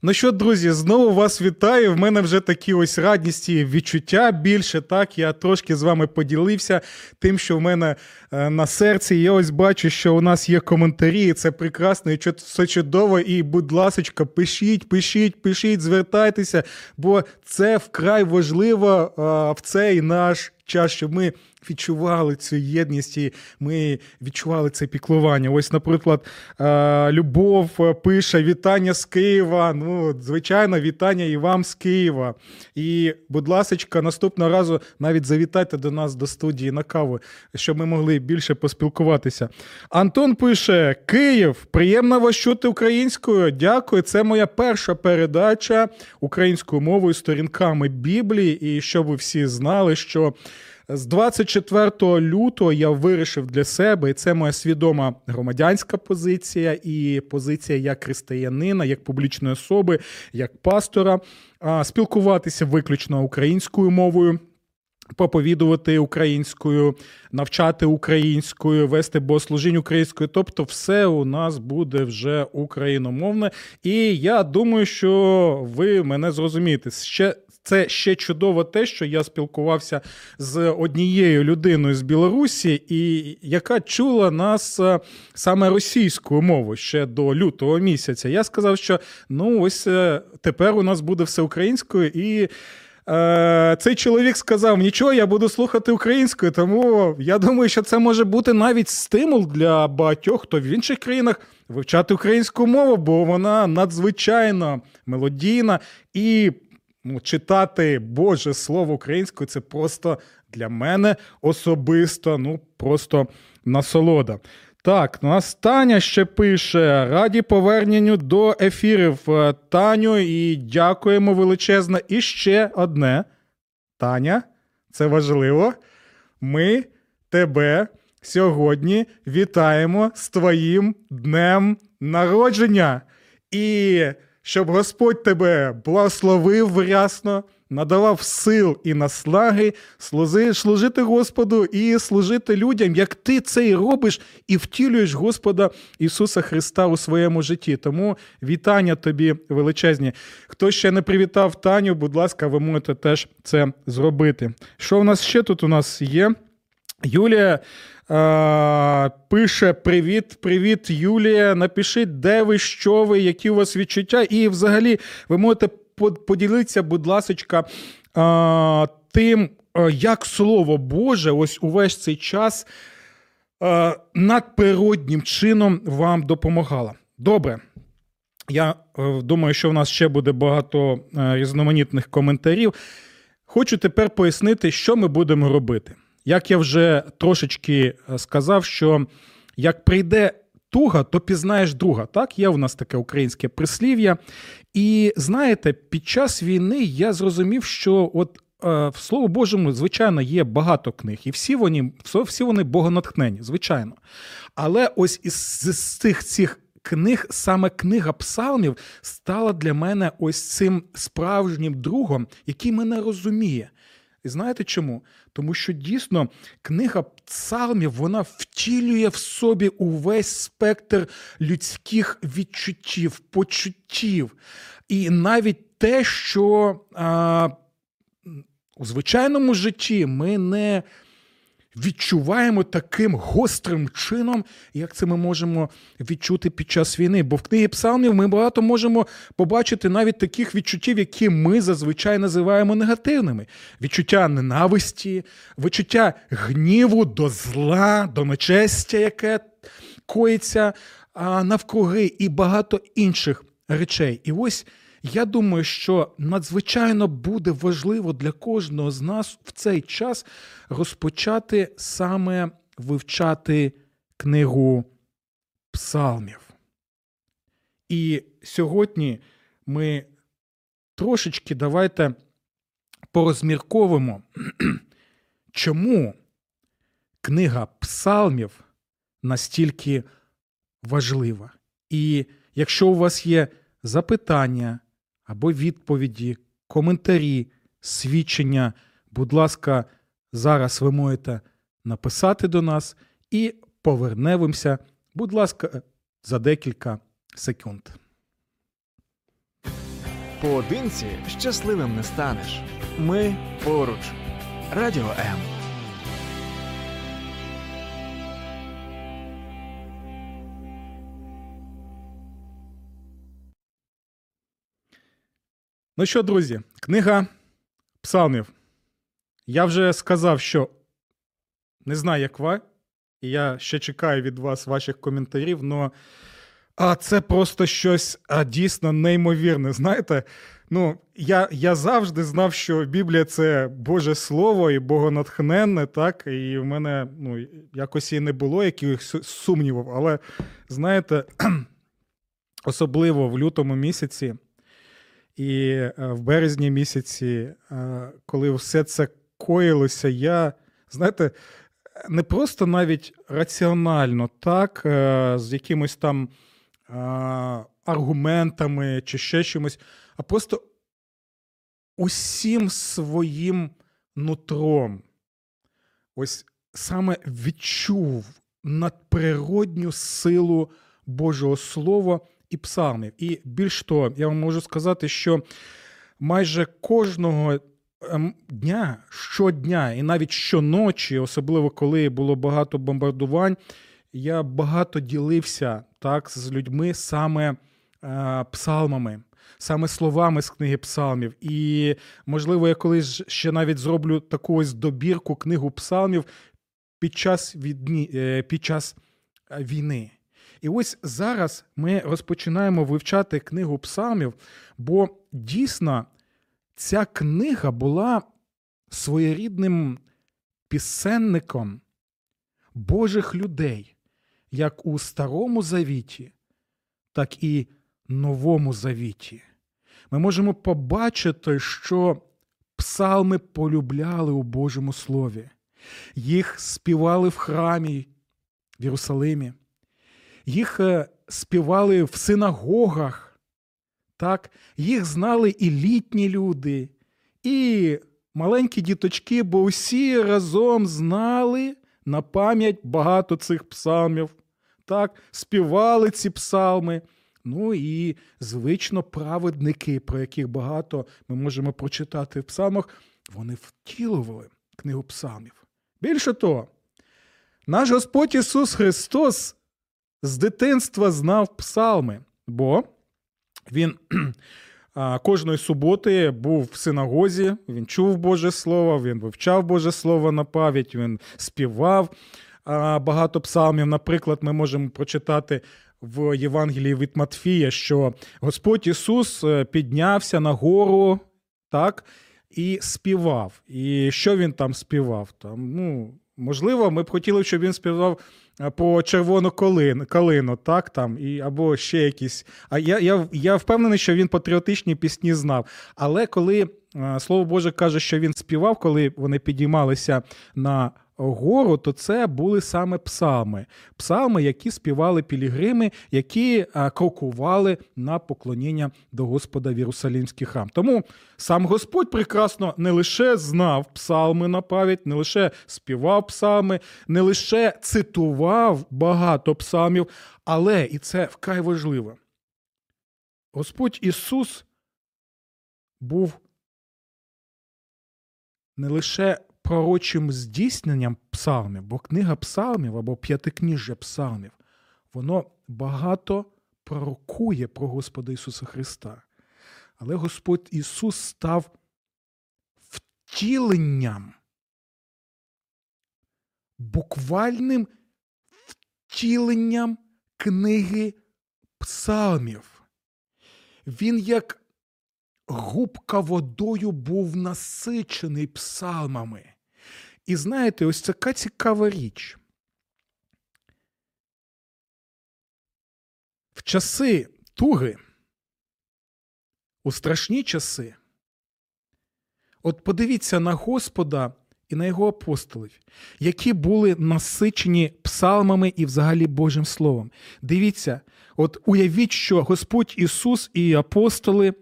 Ну 0.02 0.13
що, 0.13 0.32
друзі, 0.32 0.72
знову 0.72 1.13
вас 1.13 1.42
вітаю. 1.42 1.94
В 1.94 1.98
мене 1.98 2.22
вже 2.22 2.40
такі 2.40 2.74
ось 2.74 3.00
радісті 3.00 3.66
відчуття 3.66 4.32
більше. 4.32 4.82
Так, 4.82 5.18
я 5.18 5.34
трошки 5.34 5.75
з 5.75 5.82
вами 5.82 6.08
поділився 6.08 6.82
тим, 7.20 7.40
що 7.40 7.58
в 7.58 7.62
мене 7.62 7.96
е, 8.32 8.50
на 8.50 8.68
серці. 8.68 9.16
Я 9.16 9.32
ось 9.32 9.50
бачу, 9.50 9.90
що 9.90 10.16
у 10.16 10.22
нас 10.22 10.50
є 10.50 10.60
коментарі. 10.60 11.28
і 11.28 11.34
Це 11.34 11.52
прекрасно, 11.52 12.12
і 12.12 12.20
все 12.38 12.68
чудово. 12.68 13.20
І, 13.20 13.44
будь 13.44 13.72
ласочка, 13.72 14.25
пишіть, 14.25 14.90
пишіть, 14.90 15.42
пишіть, 15.42 15.82
звертайтеся, 15.82 16.63
бо 16.98 17.24
це 17.46 17.78
вкрай 17.78 18.24
важливо 18.24 19.13
е, 19.18 19.22
в 19.58 19.62
цей 19.62 20.02
наш 20.02 20.54
час, 20.66 20.92
щоб 20.92 21.13
ми 21.13 21.34
відчували 21.70 22.36
цю 22.36 22.55
єдність 22.55 23.17
і 23.17 23.34
ми 23.60 24.00
відчували 24.22 24.70
це 24.70 24.88
піклування. 24.88 25.50
Ось, 25.50 25.72
наприклад, 25.72 26.25
е, 26.60 27.12
Любов 27.12 27.70
е, 27.79 27.93
пише 27.93 28.43
вітання 28.43 28.93
з 28.93 29.05
Києва. 29.05 29.74
Ну, 29.74 30.15
звичайно, 30.22 30.79
вітання 30.79 31.25
і 31.25 31.38
вам 31.38 31.63
з 31.63 31.75
Києва. 31.75 32.36
І, 32.75 33.13
будь 33.29 33.48
ласка, 33.48 34.01
наступного 34.01 34.51
разу 34.51 34.82
навіть 35.00 35.25
завітайте 35.25 35.77
до 35.77 35.91
нас 35.91 36.15
до 36.15 36.27
студії 36.27 36.72
на 36.72 36.84
каву, 36.84 37.20
щоб 37.55 37.77
ми 37.77 37.86
могли 37.86 38.20
більше 38.20 38.55
поспілкуватися. 38.55 39.50
Антон 39.89 40.36
пише: 40.36 40.96
Київ, 41.05 41.65
приємно 41.72 42.20
вас 42.20 42.36
чути 42.36 42.67
українською. 42.67 43.51
Дякую. 43.51 44.01
Це 44.01 44.24
моя 44.24 44.48
перша 44.48 44.96
передача 44.96 45.89
українською 46.20 46.82
мовою 46.82 47.13
сторінками 47.13 47.88
Біблії. 47.88 48.77
І 48.77 48.82
щоб 48.82 49.05
ви 49.05 49.15
всі 49.15 49.48
знали, 49.48 49.96
що. 49.96 50.34
З 50.90 51.06
24 51.06 51.92
лютого 52.22 52.74
я 52.74 52.90
вирішив 52.90 53.48
для 53.48 53.63
себе, 53.63 54.10
і 54.10 54.13
це 54.13 54.34
моя 54.34 54.52
свідома 54.52 55.16
громадянська 55.28 55.98
позиція, 55.98 56.78
і 56.84 57.22
позиція 57.30 57.80
як 57.80 58.04
християнина, 58.04 58.86
як 58.86 59.04
публічної 59.04 59.54
особи, 59.54 60.00
як 60.34 60.58
пастора, 60.58 61.20
спілкуватися 61.84 62.66
виключно 62.66 63.24
українською 63.24 63.92
мовою. 63.92 64.40
Проповідувати 65.16 65.98
українською, 66.00 66.96
навчати 67.32 67.86
українською, 67.86 68.88
вести 68.88 69.20
богослужінь 69.20 69.78
українською. 69.78 70.28
Тобто, 70.28 70.63
все 70.63 71.06
у 71.06 71.25
нас 71.25 71.58
буде 71.58 72.04
вже 72.04 72.48
україномовне. 72.52 73.52
І 73.84 74.18
я 74.18 74.44
думаю, 74.44 74.86
що 74.86 75.68
ви 75.75 76.04
мене 76.04 76.32
зрозумієте. 76.32 76.92
Ще 76.92 77.36
це 77.63 77.89
ще 77.89 78.15
чудово 78.15 78.63
те, 78.63 78.86
що 78.86 79.05
я 79.05 79.24
спілкувався 79.24 80.01
з 80.38 80.70
однією 80.72 81.43
людиною 81.43 81.96
з 81.96 82.01
Білорусі, 82.01 82.84
і 82.88 83.38
яка 83.41 83.79
чула 83.79 84.32
нас 84.32 84.79
е, 84.79 85.00
саме 85.34 85.70
російською 85.70 86.41
мовою 86.41 86.77
ще 86.77 87.05
до 87.05 87.36
лютого 87.36 87.79
місяця. 87.79 88.29
Я 88.29 88.43
сказав, 88.43 88.77
що 88.77 89.00
ну 89.29 89.62
ось 89.62 89.88
е, 89.88 90.22
тепер 90.41 90.75
у 90.75 90.84
нас 90.84 91.01
буде 91.01 91.24
все 91.24 91.41
українською 91.41 92.12
і. 92.13 92.50
Е, 93.10 93.77
цей 93.79 93.96
чоловік 93.96 94.38
сказав: 94.38 94.77
нічого, 94.77 95.13
я 95.13 95.25
буду 95.25 95.50
слухати 95.50 95.91
українською, 95.91 96.51
тому 96.51 97.15
я 97.20 97.39
думаю, 97.39 97.70
що 97.70 97.82
це 97.82 98.00
може 98.00 98.24
бути 98.24 98.53
навіть 98.53 98.89
стимул 98.89 99.48
для 99.48 99.88
багатьох, 99.88 100.43
хто 100.43 100.60
в 100.60 100.63
інших 100.63 101.00
країнах 101.00 101.41
вивчати 101.70 102.13
українську 102.13 102.67
мову, 102.67 102.98
бо 102.98 103.24
вона 103.24 103.67
надзвичайно 103.67 104.82
мелодійна 105.05 105.79
і 106.13 106.51
ну, 107.04 107.20
читати 107.20 108.00
Боже 108.00 108.54
Слово 108.54 108.94
українською 108.94 109.48
це 109.48 109.60
просто 109.60 110.20
для 110.50 110.70
мене 110.70 111.16
особисто, 111.42 112.38
ну 112.38 112.60
просто 112.78 113.28
насолода. 113.66 114.40
Так, 114.84 115.24
нас 115.24 115.56
Таня 115.56 116.00
ще 116.00 116.26
пише: 116.26 117.06
раді 117.06 117.42
поверненню 117.42 118.18
до 118.18 118.56
ефірів. 118.62 119.20
Е, 119.30 119.54
Таню, 119.70 120.18
і 120.18 120.56
дякуємо 120.56 121.34
величезно. 121.34 122.00
І 122.08 122.22
ще 122.22 122.72
одне. 122.76 123.24
Таня, 123.98 124.44
це 124.92 125.08
важливо. 125.08 125.74
Ми 126.42 126.84
тебе 127.30 127.88
сьогодні 128.22 129.06
вітаємо 129.28 130.12
з 130.16 130.30
твоїм 130.30 130.96
днем 131.10 131.78
народження. 132.02 133.02
І 133.52 134.06
щоб 134.44 134.70
Господь 134.70 135.24
тебе 135.24 135.82
благословив 135.86 136.80
рясно, 136.80 137.44
надавав 137.70 138.22
сил 138.22 138.78
і 138.84 138.94
наслаги 138.94 139.74
служити 140.54 141.02
Господу 141.02 141.66
і 141.66 142.00
служити 142.00 142.56
людям, 142.56 142.96
як 142.96 143.16
ти 143.16 143.42
це 143.42 143.68
і 143.68 143.76
робиш, 143.76 144.22
і 144.48 144.58
втілюєш 144.58 145.14
Господа 145.14 145.70
Ісуса 146.00 146.42
Христа 146.42 146.88
у 146.88 146.98
своєму 146.98 147.42
житті. 147.42 147.78
Тому 147.78 148.18
вітання 148.44 148.96
тобі 148.96 149.36
величезні. 149.50 150.14
Хто 150.48 150.72
ще 150.72 150.92
не 150.92 151.02
привітав 151.02 151.62
Таню, 151.62 151.96
будь 151.96 152.16
ласка, 152.16 152.48
ви 152.48 152.60
можете 152.60 152.96
теж 152.96 153.28
це 153.44 153.74
зробити. 153.88 154.54
Що 154.78 155.00
в 155.00 155.04
нас 155.04 155.22
ще 155.22 155.44
тут 155.44 155.64
у 155.64 155.68
нас 155.68 156.02
є? 156.02 156.36
Юлія 157.04 157.60
е, 158.12 159.12
пише: 159.30 159.74
Привіт, 159.74 160.38
привіт, 160.42 160.90
Юлія. 160.90 161.56
Напишіть, 161.56 162.20
де 162.20 162.44
ви, 162.44 162.58
що 162.60 163.04
ви, 163.06 163.20
які 163.20 163.50
у 163.50 163.56
вас 163.56 163.78
відчуття. 163.78 164.24
І 164.24 164.48
взагалі 164.48 165.00
ви 165.30 165.38
можете 165.38 165.68
под- 165.96 166.26
поділитися, 166.26 166.84
будь 166.84 167.08
ласка, 167.08 167.60
е, 168.18 168.88
тим, 169.14 169.50
е, 169.78 169.92
як 169.92 170.26
Слово 170.26 170.78
Боже, 170.78 171.32
ось 171.32 171.58
увесь 171.62 171.98
цей 171.98 172.16
час 172.16 172.68
е, 173.64 173.96
надприроднім 174.14 175.22
чином 175.22 175.82
вам 175.86 176.24
допомагало. 176.24 176.94
Добре. 177.18 177.60
Я 178.50 178.76
е, 179.00 179.22
думаю, 179.22 179.54
що 179.54 179.70
в 179.70 179.74
нас 179.74 179.90
ще 179.90 180.08
буде 180.08 180.32
багато 180.32 181.00
е, 181.18 181.36
різноманітних 181.36 182.08
коментарів. 182.08 182.74
Хочу 183.46 183.78
тепер 183.78 184.10
пояснити, 184.10 184.72
що 184.72 184.96
ми 184.96 185.08
будемо 185.08 185.50
робити. 185.50 185.96
Як 186.25 186.51
я 186.51 186.58
вже 186.58 187.03
трошечки 187.18 187.94
е, 188.10 188.18
сказав, 188.18 188.65
що 188.65 189.08
як 189.58 189.86
прийде 189.86 190.34
туга, 190.70 191.03
то 191.03 191.20
пізнаєш 191.20 191.74
друга. 191.74 192.06
Так, 192.06 192.39
є 192.39 192.50
у 192.50 192.58
нас 192.58 192.75
таке 192.75 192.98
українське 192.98 193.48
прислів'я. 193.48 194.18
І 194.74 195.13
знаєте, 195.18 195.74
під 195.74 196.08
час 196.08 196.44
війни 196.44 196.84
я 196.84 197.13
зрозумів, 197.13 197.63
що 197.63 198.12
от 198.13 198.39
е, 198.63 198.89
в 198.89 198.96
Слово 198.96 199.27
Божому, 199.27 199.72
звичайно, 199.72 200.22
є 200.22 200.44
багато 200.44 200.92
книг, 200.92 201.20
і 201.24 201.32
всі 201.32 201.56
вони, 201.56 201.92
всі 202.25 202.44
вони 202.44 202.63
богонатхнені, 202.63 203.38
звичайно. 203.42 203.96
Але 204.56 204.92
ось 204.96 205.20
із 205.24 205.34
з 205.34 205.98
цих 205.98 206.24
цих 206.24 206.60
книг, 206.82 207.25
саме 207.30 207.70
книга 207.70 208.13
псалмів 208.13 208.77
стала 209.01 209.53
для 209.53 209.74
мене 209.74 210.12
ось 210.20 210.50
цим 210.50 210.84
справжнім 210.94 211.82
другом, 211.82 212.27
який 212.46 212.72
мене 212.72 213.01
розуміє. 213.01 213.70
І 214.24 214.30
знаєте 214.30 214.63
чому? 214.63 215.03
Тому 215.34 215.53
що 215.53 215.74
дійсно 215.74 216.30
книга 216.62 217.01
псалмів 217.01 217.92
вона 217.92 218.22
втілює 218.22 219.08
в 219.08 219.15
собі 219.15 219.68
увесь 219.68 220.27
спектр 220.27 221.08
людських 221.42 222.20
відчуттів, 222.24 223.20
почуттів. 223.20 224.36
І 224.88 225.10
навіть 225.10 225.77
те, 225.77 226.03
що 226.03 226.80
а, 226.94 227.50
у 228.77 228.86
звичайному 228.86 229.53
житті 229.53 230.06
ми 230.06 230.38
не 230.38 230.84
відчуваємо 231.75 232.63
таким 232.63 233.15
гострим 233.15 233.89
чином, 233.89 234.46
як 234.74 234.94
це 234.94 235.06
ми 235.06 235.18
можемо 235.18 235.70
відчути 236.00 236.50
під 236.50 236.72
час 236.72 237.00
війни. 237.00 237.24
Бо 237.24 237.36
в 237.36 237.42
книгі 237.42 237.68
псалмів 237.68 238.13
ми 238.13 238.27
багато 238.27 238.62
можемо 238.62 239.08
побачити 239.36 239.89
навіть 239.89 240.20
таких 240.20 240.56
відчуттів, 240.56 241.00
які 241.00 241.30
ми 241.30 241.62
зазвичай 241.62 242.18
називаємо 242.18 242.75
негативними: 242.75 243.48
відчуття 243.82 244.27
ненависті, 244.27 245.25
відчуття 245.58 246.13
гніву 246.30 247.06
до 247.06 247.30
зла, 247.30 248.10
до 248.15 248.25
нечестя, 248.25 248.98
яке 248.98 249.39
коїться 250.06 250.74
навкруги, 251.44 252.06
і 252.20 252.30
багато 252.30 252.82
інших 252.96 253.46
речей. 253.68 254.22
І 254.24 254.32
ось. 254.32 254.65
Я 255.04 255.26
думаю, 255.26 255.64
що 255.64 256.12
надзвичайно 256.18 257.08
буде 257.08 257.52
важливо 257.52 258.14
для 258.14 258.32
кожного 258.32 258.92
з 258.92 259.02
нас 259.02 259.40
в 259.44 259.52
цей 259.52 259.82
час 259.82 260.26
розпочати 260.70 261.74
саме 261.78 262.52
вивчати 262.78 263.74
книгу 264.18 264.86
псалмів. 265.72 266.50
І 267.90 268.24
сьогодні 268.44 269.20
ми 269.66 270.06
трошечки 270.96 271.56
давайте 271.56 272.16
порозмірковуємо, 273.12 274.22
чому 275.52 276.14
книга 277.22 277.66
псалмів 277.66 278.64
настільки 279.24 280.04
важлива. 280.84 281.54
І 281.90 282.26
якщо 282.56 282.88
у 282.88 282.96
вас 282.96 283.26
є 283.26 283.48
запитання, 283.84 284.80
або 285.34 285.52
відповіді, 285.52 286.38
коментарі, 286.68 287.48
свідчення. 287.82 288.74
Будь 289.12 289.34
ласка, 289.34 289.86
зараз 290.34 290.82
ви 290.82 290.92
можете 290.92 291.42
написати 291.86 292.48
до 292.48 292.62
нас 292.62 292.96
і 293.32 293.56
повернемося, 293.82 294.78
будь 295.13 295.34
ласка, 295.34 295.82
за 296.24 296.40
декілька 296.40 297.00
секунд. 297.36 297.82
поодинці 300.42 301.06
щасливим 301.40 301.96
не 301.96 302.04
станеш. 302.04 302.62
Ми 303.00 303.36
поруч. 303.63 304.12
Радіо 304.75 305.10
М. 305.20 305.53
Ну 315.98 316.06
що, 316.06 316.24
друзі, 316.24 316.62
книга 316.82 317.28
псалмів. 318.02 318.54
Я 319.48 319.66
вже 319.66 319.94
сказав, 319.94 320.40
що 320.40 320.70
не 321.86 321.96
знаю, 321.96 322.22
як 322.22 322.40
ви, 322.40 322.62
і 323.22 323.30
я 323.30 323.60
ще 323.60 323.80
чекаю 323.80 324.22
від 324.22 324.40
вас 324.40 324.68
ваших 324.68 325.02
коментарів, 325.02 325.60
але 325.74 325.90
а 326.76 326.96
це 326.96 327.22
просто 327.22 327.66
щось 327.66 328.20
а, 328.28 328.44
дійсно 328.44 328.94
неймовірне. 328.94 329.74
Знаєте, 329.74 330.24
ну, 330.70 330.98
я, 331.16 331.48
я 331.52 331.76
завжди 331.76 332.24
знав, 332.24 332.54
що 332.54 332.86
Біблія 332.86 333.26
це 333.26 333.68
Боже 333.68 334.16
Слово 334.16 334.72
і 334.72 334.80
богонатхненне, 334.80 335.86
так, 335.86 336.24
і 336.28 336.58
в 336.58 336.66
мене 336.66 337.08
ну, 337.20 337.48
якось 337.74 338.14
і 338.14 338.20
не 338.20 338.34
було 338.34 338.64
якихось 338.64 339.16
сумнівів, 339.24 339.90
але 339.90 340.20
знаєте, 340.70 341.24
особливо 342.66 343.30
в 343.30 343.40
лютому 343.40 343.76
місяці. 343.76 344.36
І 345.36 345.70
е, 345.70 345.94
в 345.98 346.22
березні 346.22 346.72
місяці, 346.72 347.54
е, 347.72 348.12
коли 348.25 348.52
все 348.52 348.84
це 348.84 349.08
коїлося, 349.38 350.08
я, 350.08 350.54
знаєте, 350.90 351.32
не 352.10 352.24
просто 352.24 352.66
навіть 352.66 353.13
раціонально, 353.28 354.30
так, 354.40 354.82
е, 354.86 355.36
з 355.40 355.54
якимось 355.54 355.96
там 355.96 356.30
аргументами 357.86 359.02
чи 359.06 359.18
ще 359.18 359.44
чимось, 359.44 359.80
а 360.18 360.24
просто 360.24 360.63
усім 361.98 362.70
своїм 362.70 363.70
нутром. 364.16 365.04
Ось 366.16 366.46
саме 366.74 367.18
відчув 367.28 368.25
надприродню 368.63 369.92
силу 369.92 370.72
Божого 371.06 371.58
Слова 371.58 372.20
і 372.54 372.58
псалмів. 372.58 373.14
І 373.18 373.42
більш 373.44 373.84
того, 373.84 374.14
я 374.18 374.28
вам 374.28 374.40
можу 374.40 374.62
сказати, 374.62 375.10
що 375.10 375.44
майже 376.20 376.68
кожного 376.82 377.60
ем, 378.12 378.34
дня, 378.50 378.98
щодня, 379.10 379.92
і 379.92 380.04
навіть 380.04 380.32
щоночі, 380.32 381.20
особливо 381.20 381.70
коли 381.70 382.10
було 382.10 382.36
багато 382.36 382.78
бомбардувань, 382.78 383.58
я 384.14 384.44
багато 384.44 385.00
ділився 385.00 385.84
так 386.00 386.30
з 386.30 386.52
людьми 386.52 386.94
саме 386.94 387.56
е, 388.04 388.46
псалмами. 388.52 389.22
Саме 389.58 389.88
словами 389.88 390.42
з 390.42 390.50
книги 390.50 390.78
псалмів. 390.78 391.36
І, 391.42 391.96
можливо, 392.26 392.68
я 392.68 392.76
колись 392.76 393.22
ще 393.28 393.52
навіть 393.52 393.78
зроблю 393.78 394.20
таку 394.20 394.56
ось 394.56 394.74
добірку 394.74 395.36
книгу 395.36 395.72
псалмів 395.72 396.26
під 397.00 397.18
час 397.18 397.56
відні, 397.56 398.10
е, 398.14 398.42
під 398.42 398.66
час 398.66 398.96
е, 399.52 399.64
війни. 399.64 400.12
І 400.63 400.70
ось 400.70 400.98
зараз 401.03 401.65
ми 401.75 402.00
розпочинаємо 402.00 402.84
вивчати 402.84 403.39
книгу 403.39 403.77
псалмів, 403.77 404.34
бо 404.77 405.10
дійсно 405.32 406.05
ця 406.75 407.05
книга 407.05 407.72
була 407.72 408.22
своєрідним 408.89 410.00
пісенником 410.67 411.82
Божих 412.74 413.36
людей, 413.36 413.96
як 414.51 414.86
у 414.86 415.00
Старому 415.00 415.62
Завіті, 415.62 416.32
так 417.13 417.43
і 417.43 417.67
Новому 418.08 418.74
Завіті. 418.74 419.41
Ми 420.12 420.20
можемо 420.20 420.53
побачити, 420.53 421.60
що 421.60 422.22
псалми 422.75 423.38
полюбляли 423.38 424.32
у 424.32 424.43
Божому 424.43 424.93
Слові, 424.93 425.49
їх 426.15 426.60
співали 426.60 427.30
в 427.30 427.36
храмі 427.36 428.08
в 428.80 428.84
Єрусалимі 428.84 429.54
їх 430.45 430.79
е, 430.79 431.10
співали 431.27 432.03
в 432.03 432.15
синагогах, 432.15 433.39
так? 434.17 434.51
їх 434.77 435.06
знали 435.06 435.49
і 435.49 435.71
літні 435.71 436.29
люди, 436.29 436.89
і 437.43 437.99
маленькі 438.34 438.82
діточки, 438.82 439.43
бо 439.43 439.62
усі 439.62 440.21
разом 440.21 440.88
знали 440.88 441.75
на 442.06 442.21
пам'ять 442.21 442.79
багато 442.84 443.36
цих 443.36 443.69
псалмів, 443.69 444.29
так? 444.86 445.21
співали 445.32 446.12
ці 446.12 446.29
псалми. 446.29 447.01
Ну 447.45 447.73
і, 447.73 448.17
звично, 448.39 449.03
праведники, 449.03 449.99
про 449.99 450.19
яких 450.19 450.47
багато 450.47 451.06
ми 451.27 451.36
можемо 451.36 451.73
прочитати 451.73 452.39
в 452.39 452.43
псалмах, 452.43 452.89
вони 453.34 453.58
втілювали 453.62 454.49
книгу 454.75 455.03
псалмів. 455.03 455.63
Більше 456.01 456.34
того, 456.34 456.67
наш 457.67 457.91
Господь 457.91 458.36
Ісус 458.36 458.75
Христос 458.75 459.56
з 460.24 460.38
дитинства 460.38 461.12
знав 461.12 461.58
псалми, 461.58 462.20
бо 462.48 462.84
він 463.72 463.96
кожної 465.24 465.58
суботи 465.58 466.32
був 466.32 466.70
в 466.72 466.76
синагозі, 466.76 467.56
він 467.70 467.86
чув 467.86 468.18
Боже 468.18 468.52
Слово, 468.52 469.04
він 469.04 469.20
вивчав 469.20 469.64
Боже 469.64 469.92
Слово 469.92 470.32
на 470.32 470.44
пам'ять, 470.44 470.96
він 470.96 471.20
співав 471.38 472.10
багато 473.02 473.42
псалмів. 473.42 473.86
Наприклад, 473.86 474.40
ми 474.42 474.54
можемо 474.54 474.90
прочитати. 474.90 475.62
В 476.02 476.38
Євангелії 476.38 476.96
від 476.96 477.12
Матфія, 477.16 477.72
що 477.72 478.14
Господь 478.42 478.88
Ісус 478.88 479.44
е, 479.44 479.66
піднявся 479.66 480.40
на 480.40 480.52
гору, 480.52 481.20
так, 481.72 482.06
і 482.50 482.80
співав. 482.82 483.62
І 483.68 484.12
що 484.12 484.38
він 484.38 484.54
там 484.54 484.74
співав? 484.74 485.32
Там, 485.32 485.72
ну, 485.72 486.14
Можливо, 486.38 486.92
ми 486.92 487.04
б 487.04 487.10
хотіли, 487.10 487.44
щоб 487.44 487.62
він 487.62 487.74
співав 487.74 488.20
по 488.76 489.04
червону 489.04 489.52
калину, 489.52 490.06
калину, 490.06 490.56
так 490.56 490.89
там, 490.89 491.18
і 491.20 491.39
або 491.39 491.78
ще 491.78 491.98
якісь. 491.98 492.46
А 492.70 492.80
я 492.80 493.00
я, 493.00 493.28
я 493.32 493.56
впевнений, 493.56 493.98
що 493.98 494.16
він 494.16 494.28
патріотичні 494.28 494.96
пісні 494.96 495.34
знав. 495.34 495.66
Але 495.96 496.28
коли 496.28 496.70
е, 496.96 497.20
слово 497.20 497.46
Боже 497.46 497.72
каже, 497.72 498.00
що 498.00 498.20
він 498.20 498.34
співав, 498.34 498.80
коли 498.80 499.12
вони 499.18 499.39
підіймалися 499.39 500.22
на 500.56 500.92
гору, 501.32 501.78
то 501.78 501.92
це 501.92 502.28
були 502.28 502.62
саме 502.62 502.98
псалми, 502.98 503.66
псалми, 503.98 504.44
які 504.44 504.72
співали 504.72 505.24
пілігрими, 505.24 505.92
які 506.12 506.66
крокували 506.96 507.78
на 507.96 508.20
поклоніння 508.20 508.92
до 509.12 509.26
Господа 509.26 509.74
в 509.74 509.80
Єрусалімський 509.80 510.48
храм. 510.48 510.70
Тому 510.70 511.04
сам 511.38 511.66
Господь 511.66 512.12
прекрасно 512.12 512.74
не 512.78 512.92
лише 512.92 513.38
знав 513.38 513.94
псалми 513.94 514.48
на 514.48 514.62
пам'ять, 514.62 515.06
не 515.06 515.16
лише 515.16 515.52
співав 515.66 516.28
псалми, 516.28 516.80
не 517.08 517.22
лише 517.22 517.74
цитував 517.82 518.86
багато 518.90 519.56
псалмів, 519.56 520.08
але 520.46 520.86
і 520.86 520.98
це 520.98 521.26
вкрай 521.26 521.62
важливо. 521.62 522.18
Господь 523.54 524.00
Ісус 524.02 524.66
був 526.02 526.34
не 528.78 528.88
лише 528.88 529.38
пророчим 529.63 530.32
здійсненням 530.32 531.17
псалмів, 531.30 531.84
бо 531.84 531.99
книга 531.99 532.36
псалмів 532.36 532.97
або 532.97 533.17
п'ятикніжжя 533.17 533.95
псалмів, 533.95 534.52
воно 535.13 535.52
багато 535.67 536.45
пророкує 536.84 537.67
про 537.67 537.88
Господа 537.88 538.32
Ісуса 538.32 538.65
Христа. 538.65 539.21
Але 539.97 540.15
Господь 540.15 540.69
Ісус 540.71 541.15
став 541.15 541.69
втіленням, 542.80 544.34
буквальним 546.78 547.88
втіленням 548.49 549.97
книги 550.38 551.13
псалмів. 551.78 552.84
Він 553.88 554.19
як 554.19 554.62
губка 555.47 556.19
водою 556.19 556.91
був 556.91 557.36
насичений 557.36 558.47
псалмами. 558.47 559.53
І 560.26 560.36
знаєте, 560.36 560.86
ось 560.86 561.02
така 561.02 561.34
цікава 561.34 561.90
річ. 561.90 562.38
В 566.54 566.64
часи 566.64 567.28
туги, 567.54 567.98
у 569.84 569.92
страшні 569.92 570.44
часи, 570.44 570.96
от 572.64 572.84
подивіться 572.84 573.40
на 573.40 573.54
Господа 573.54 574.34
і 574.70 574.76
на 574.76 574.86
його 574.86 575.08
апостолів, 575.08 575.80
які 576.20 576.54
були 576.54 576.96
насичені 576.96 577.94
псалмами 578.02 578.74
і 578.76 578.86
взагалі 578.86 579.28
Божим 579.28 579.66
Словом. 579.66 580.12
Дивіться, 580.42 581.02
от 581.38 581.58
уявіть, 581.66 582.12
що 582.12 582.44
Господь 582.44 582.94
Ісус 582.98 583.52
і 583.54 583.74
апостоли 583.74 584.54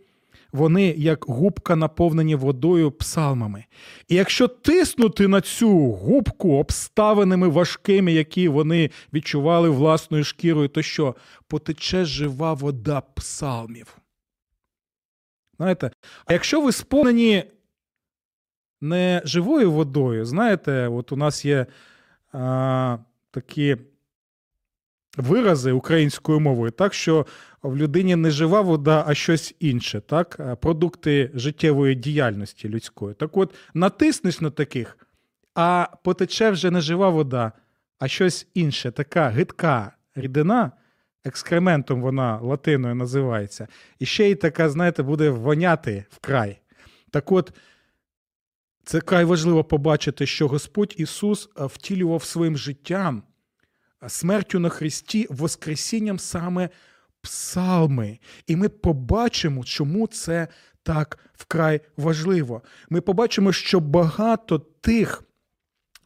вони 0.51 0.95
як 0.97 1.25
губка 1.25 1.75
наповнені 1.75 2.35
водою 2.35 2.91
псалмами. 2.91 3.65
І 4.07 4.15
якщо 4.15 4.47
тиснути 4.47 5.27
на 5.27 5.41
цю 5.41 5.91
губку 5.91 6.57
обставинами 6.57 7.47
важкими, 7.47 8.13
які 8.13 8.47
вони 8.47 8.89
відчували 9.13 9.69
власною 9.69 10.23
шкірою, 10.23 10.67
то 10.67 10.81
що 10.81 11.15
потече 11.47 12.05
жива 12.05 12.53
вода 12.53 13.01
псалмів. 13.01 13.97
Знаєте? 15.57 15.91
А 16.25 16.33
якщо 16.33 16.61
ви 16.61 16.71
сповнені 16.71 17.43
не 18.81 19.21
живою 19.25 19.71
водою, 19.71 20.25
знаєте, 20.25 20.87
от 20.87 21.11
у 21.11 21.15
нас 21.15 21.45
є 21.45 21.65
а, 22.33 22.97
такі 23.31 23.77
вирази 25.17 25.71
українською 25.71 26.39
мовою, 26.39 26.71
так 26.71 26.93
що 26.93 27.25
в 27.63 27.77
людині 27.77 28.15
не 28.15 28.31
жива 28.31 28.61
вода, 28.61 29.03
а 29.07 29.13
щось 29.13 29.55
інше, 29.59 30.01
так? 30.01 30.57
продукти 30.61 31.31
життєвої 31.33 31.95
діяльності 31.95 32.69
людської. 32.69 33.15
Так 33.15 33.37
от, 33.37 33.55
натиснеш 33.73 34.41
на 34.41 34.49
таких, 34.49 34.97
а 35.55 35.87
потече 36.03 36.51
вже 36.51 36.71
не 36.71 36.81
жива 36.81 37.09
вода, 37.09 37.51
а 37.99 38.07
щось 38.07 38.47
інше, 38.53 38.91
така 38.91 39.29
гидка 39.29 39.91
рідина. 40.15 40.71
Екскрементом 41.25 42.01
вона 42.01 42.39
латиною 42.39 42.95
називається. 42.95 43.67
І 43.99 44.05
ще 44.05 44.29
й 44.29 44.35
така, 44.35 44.69
знаєте, 44.69 45.03
буде 45.03 45.29
воняти 45.29 46.05
вкрай. 46.09 46.59
Так 47.11 47.31
от, 47.31 47.53
це 48.83 49.01
край 49.01 49.25
важливо 49.25 49.63
побачити, 49.63 50.25
що 50.25 50.47
Господь 50.47 50.93
Ісус 50.97 51.49
втілював 51.55 52.23
своїм 52.23 52.57
життям, 52.57 53.23
смертю 54.07 54.59
на 54.59 54.69
Христі, 54.69 55.27
Воскресінням 55.29 56.19
саме 56.19 56.69
псалми. 57.21 58.19
І 58.47 58.55
ми 58.55 58.69
побачимо, 58.69 59.63
чому 59.63 60.07
це 60.07 60.47
так 60.83 61.19
вкрай 61.33 61.81
важливо. 61.97 62.61
Ми 62.89 63.01
побачимо, 63.01 63.51
що 63.51 63.79
багато 63.79 64.59
тих. 64.59 65.23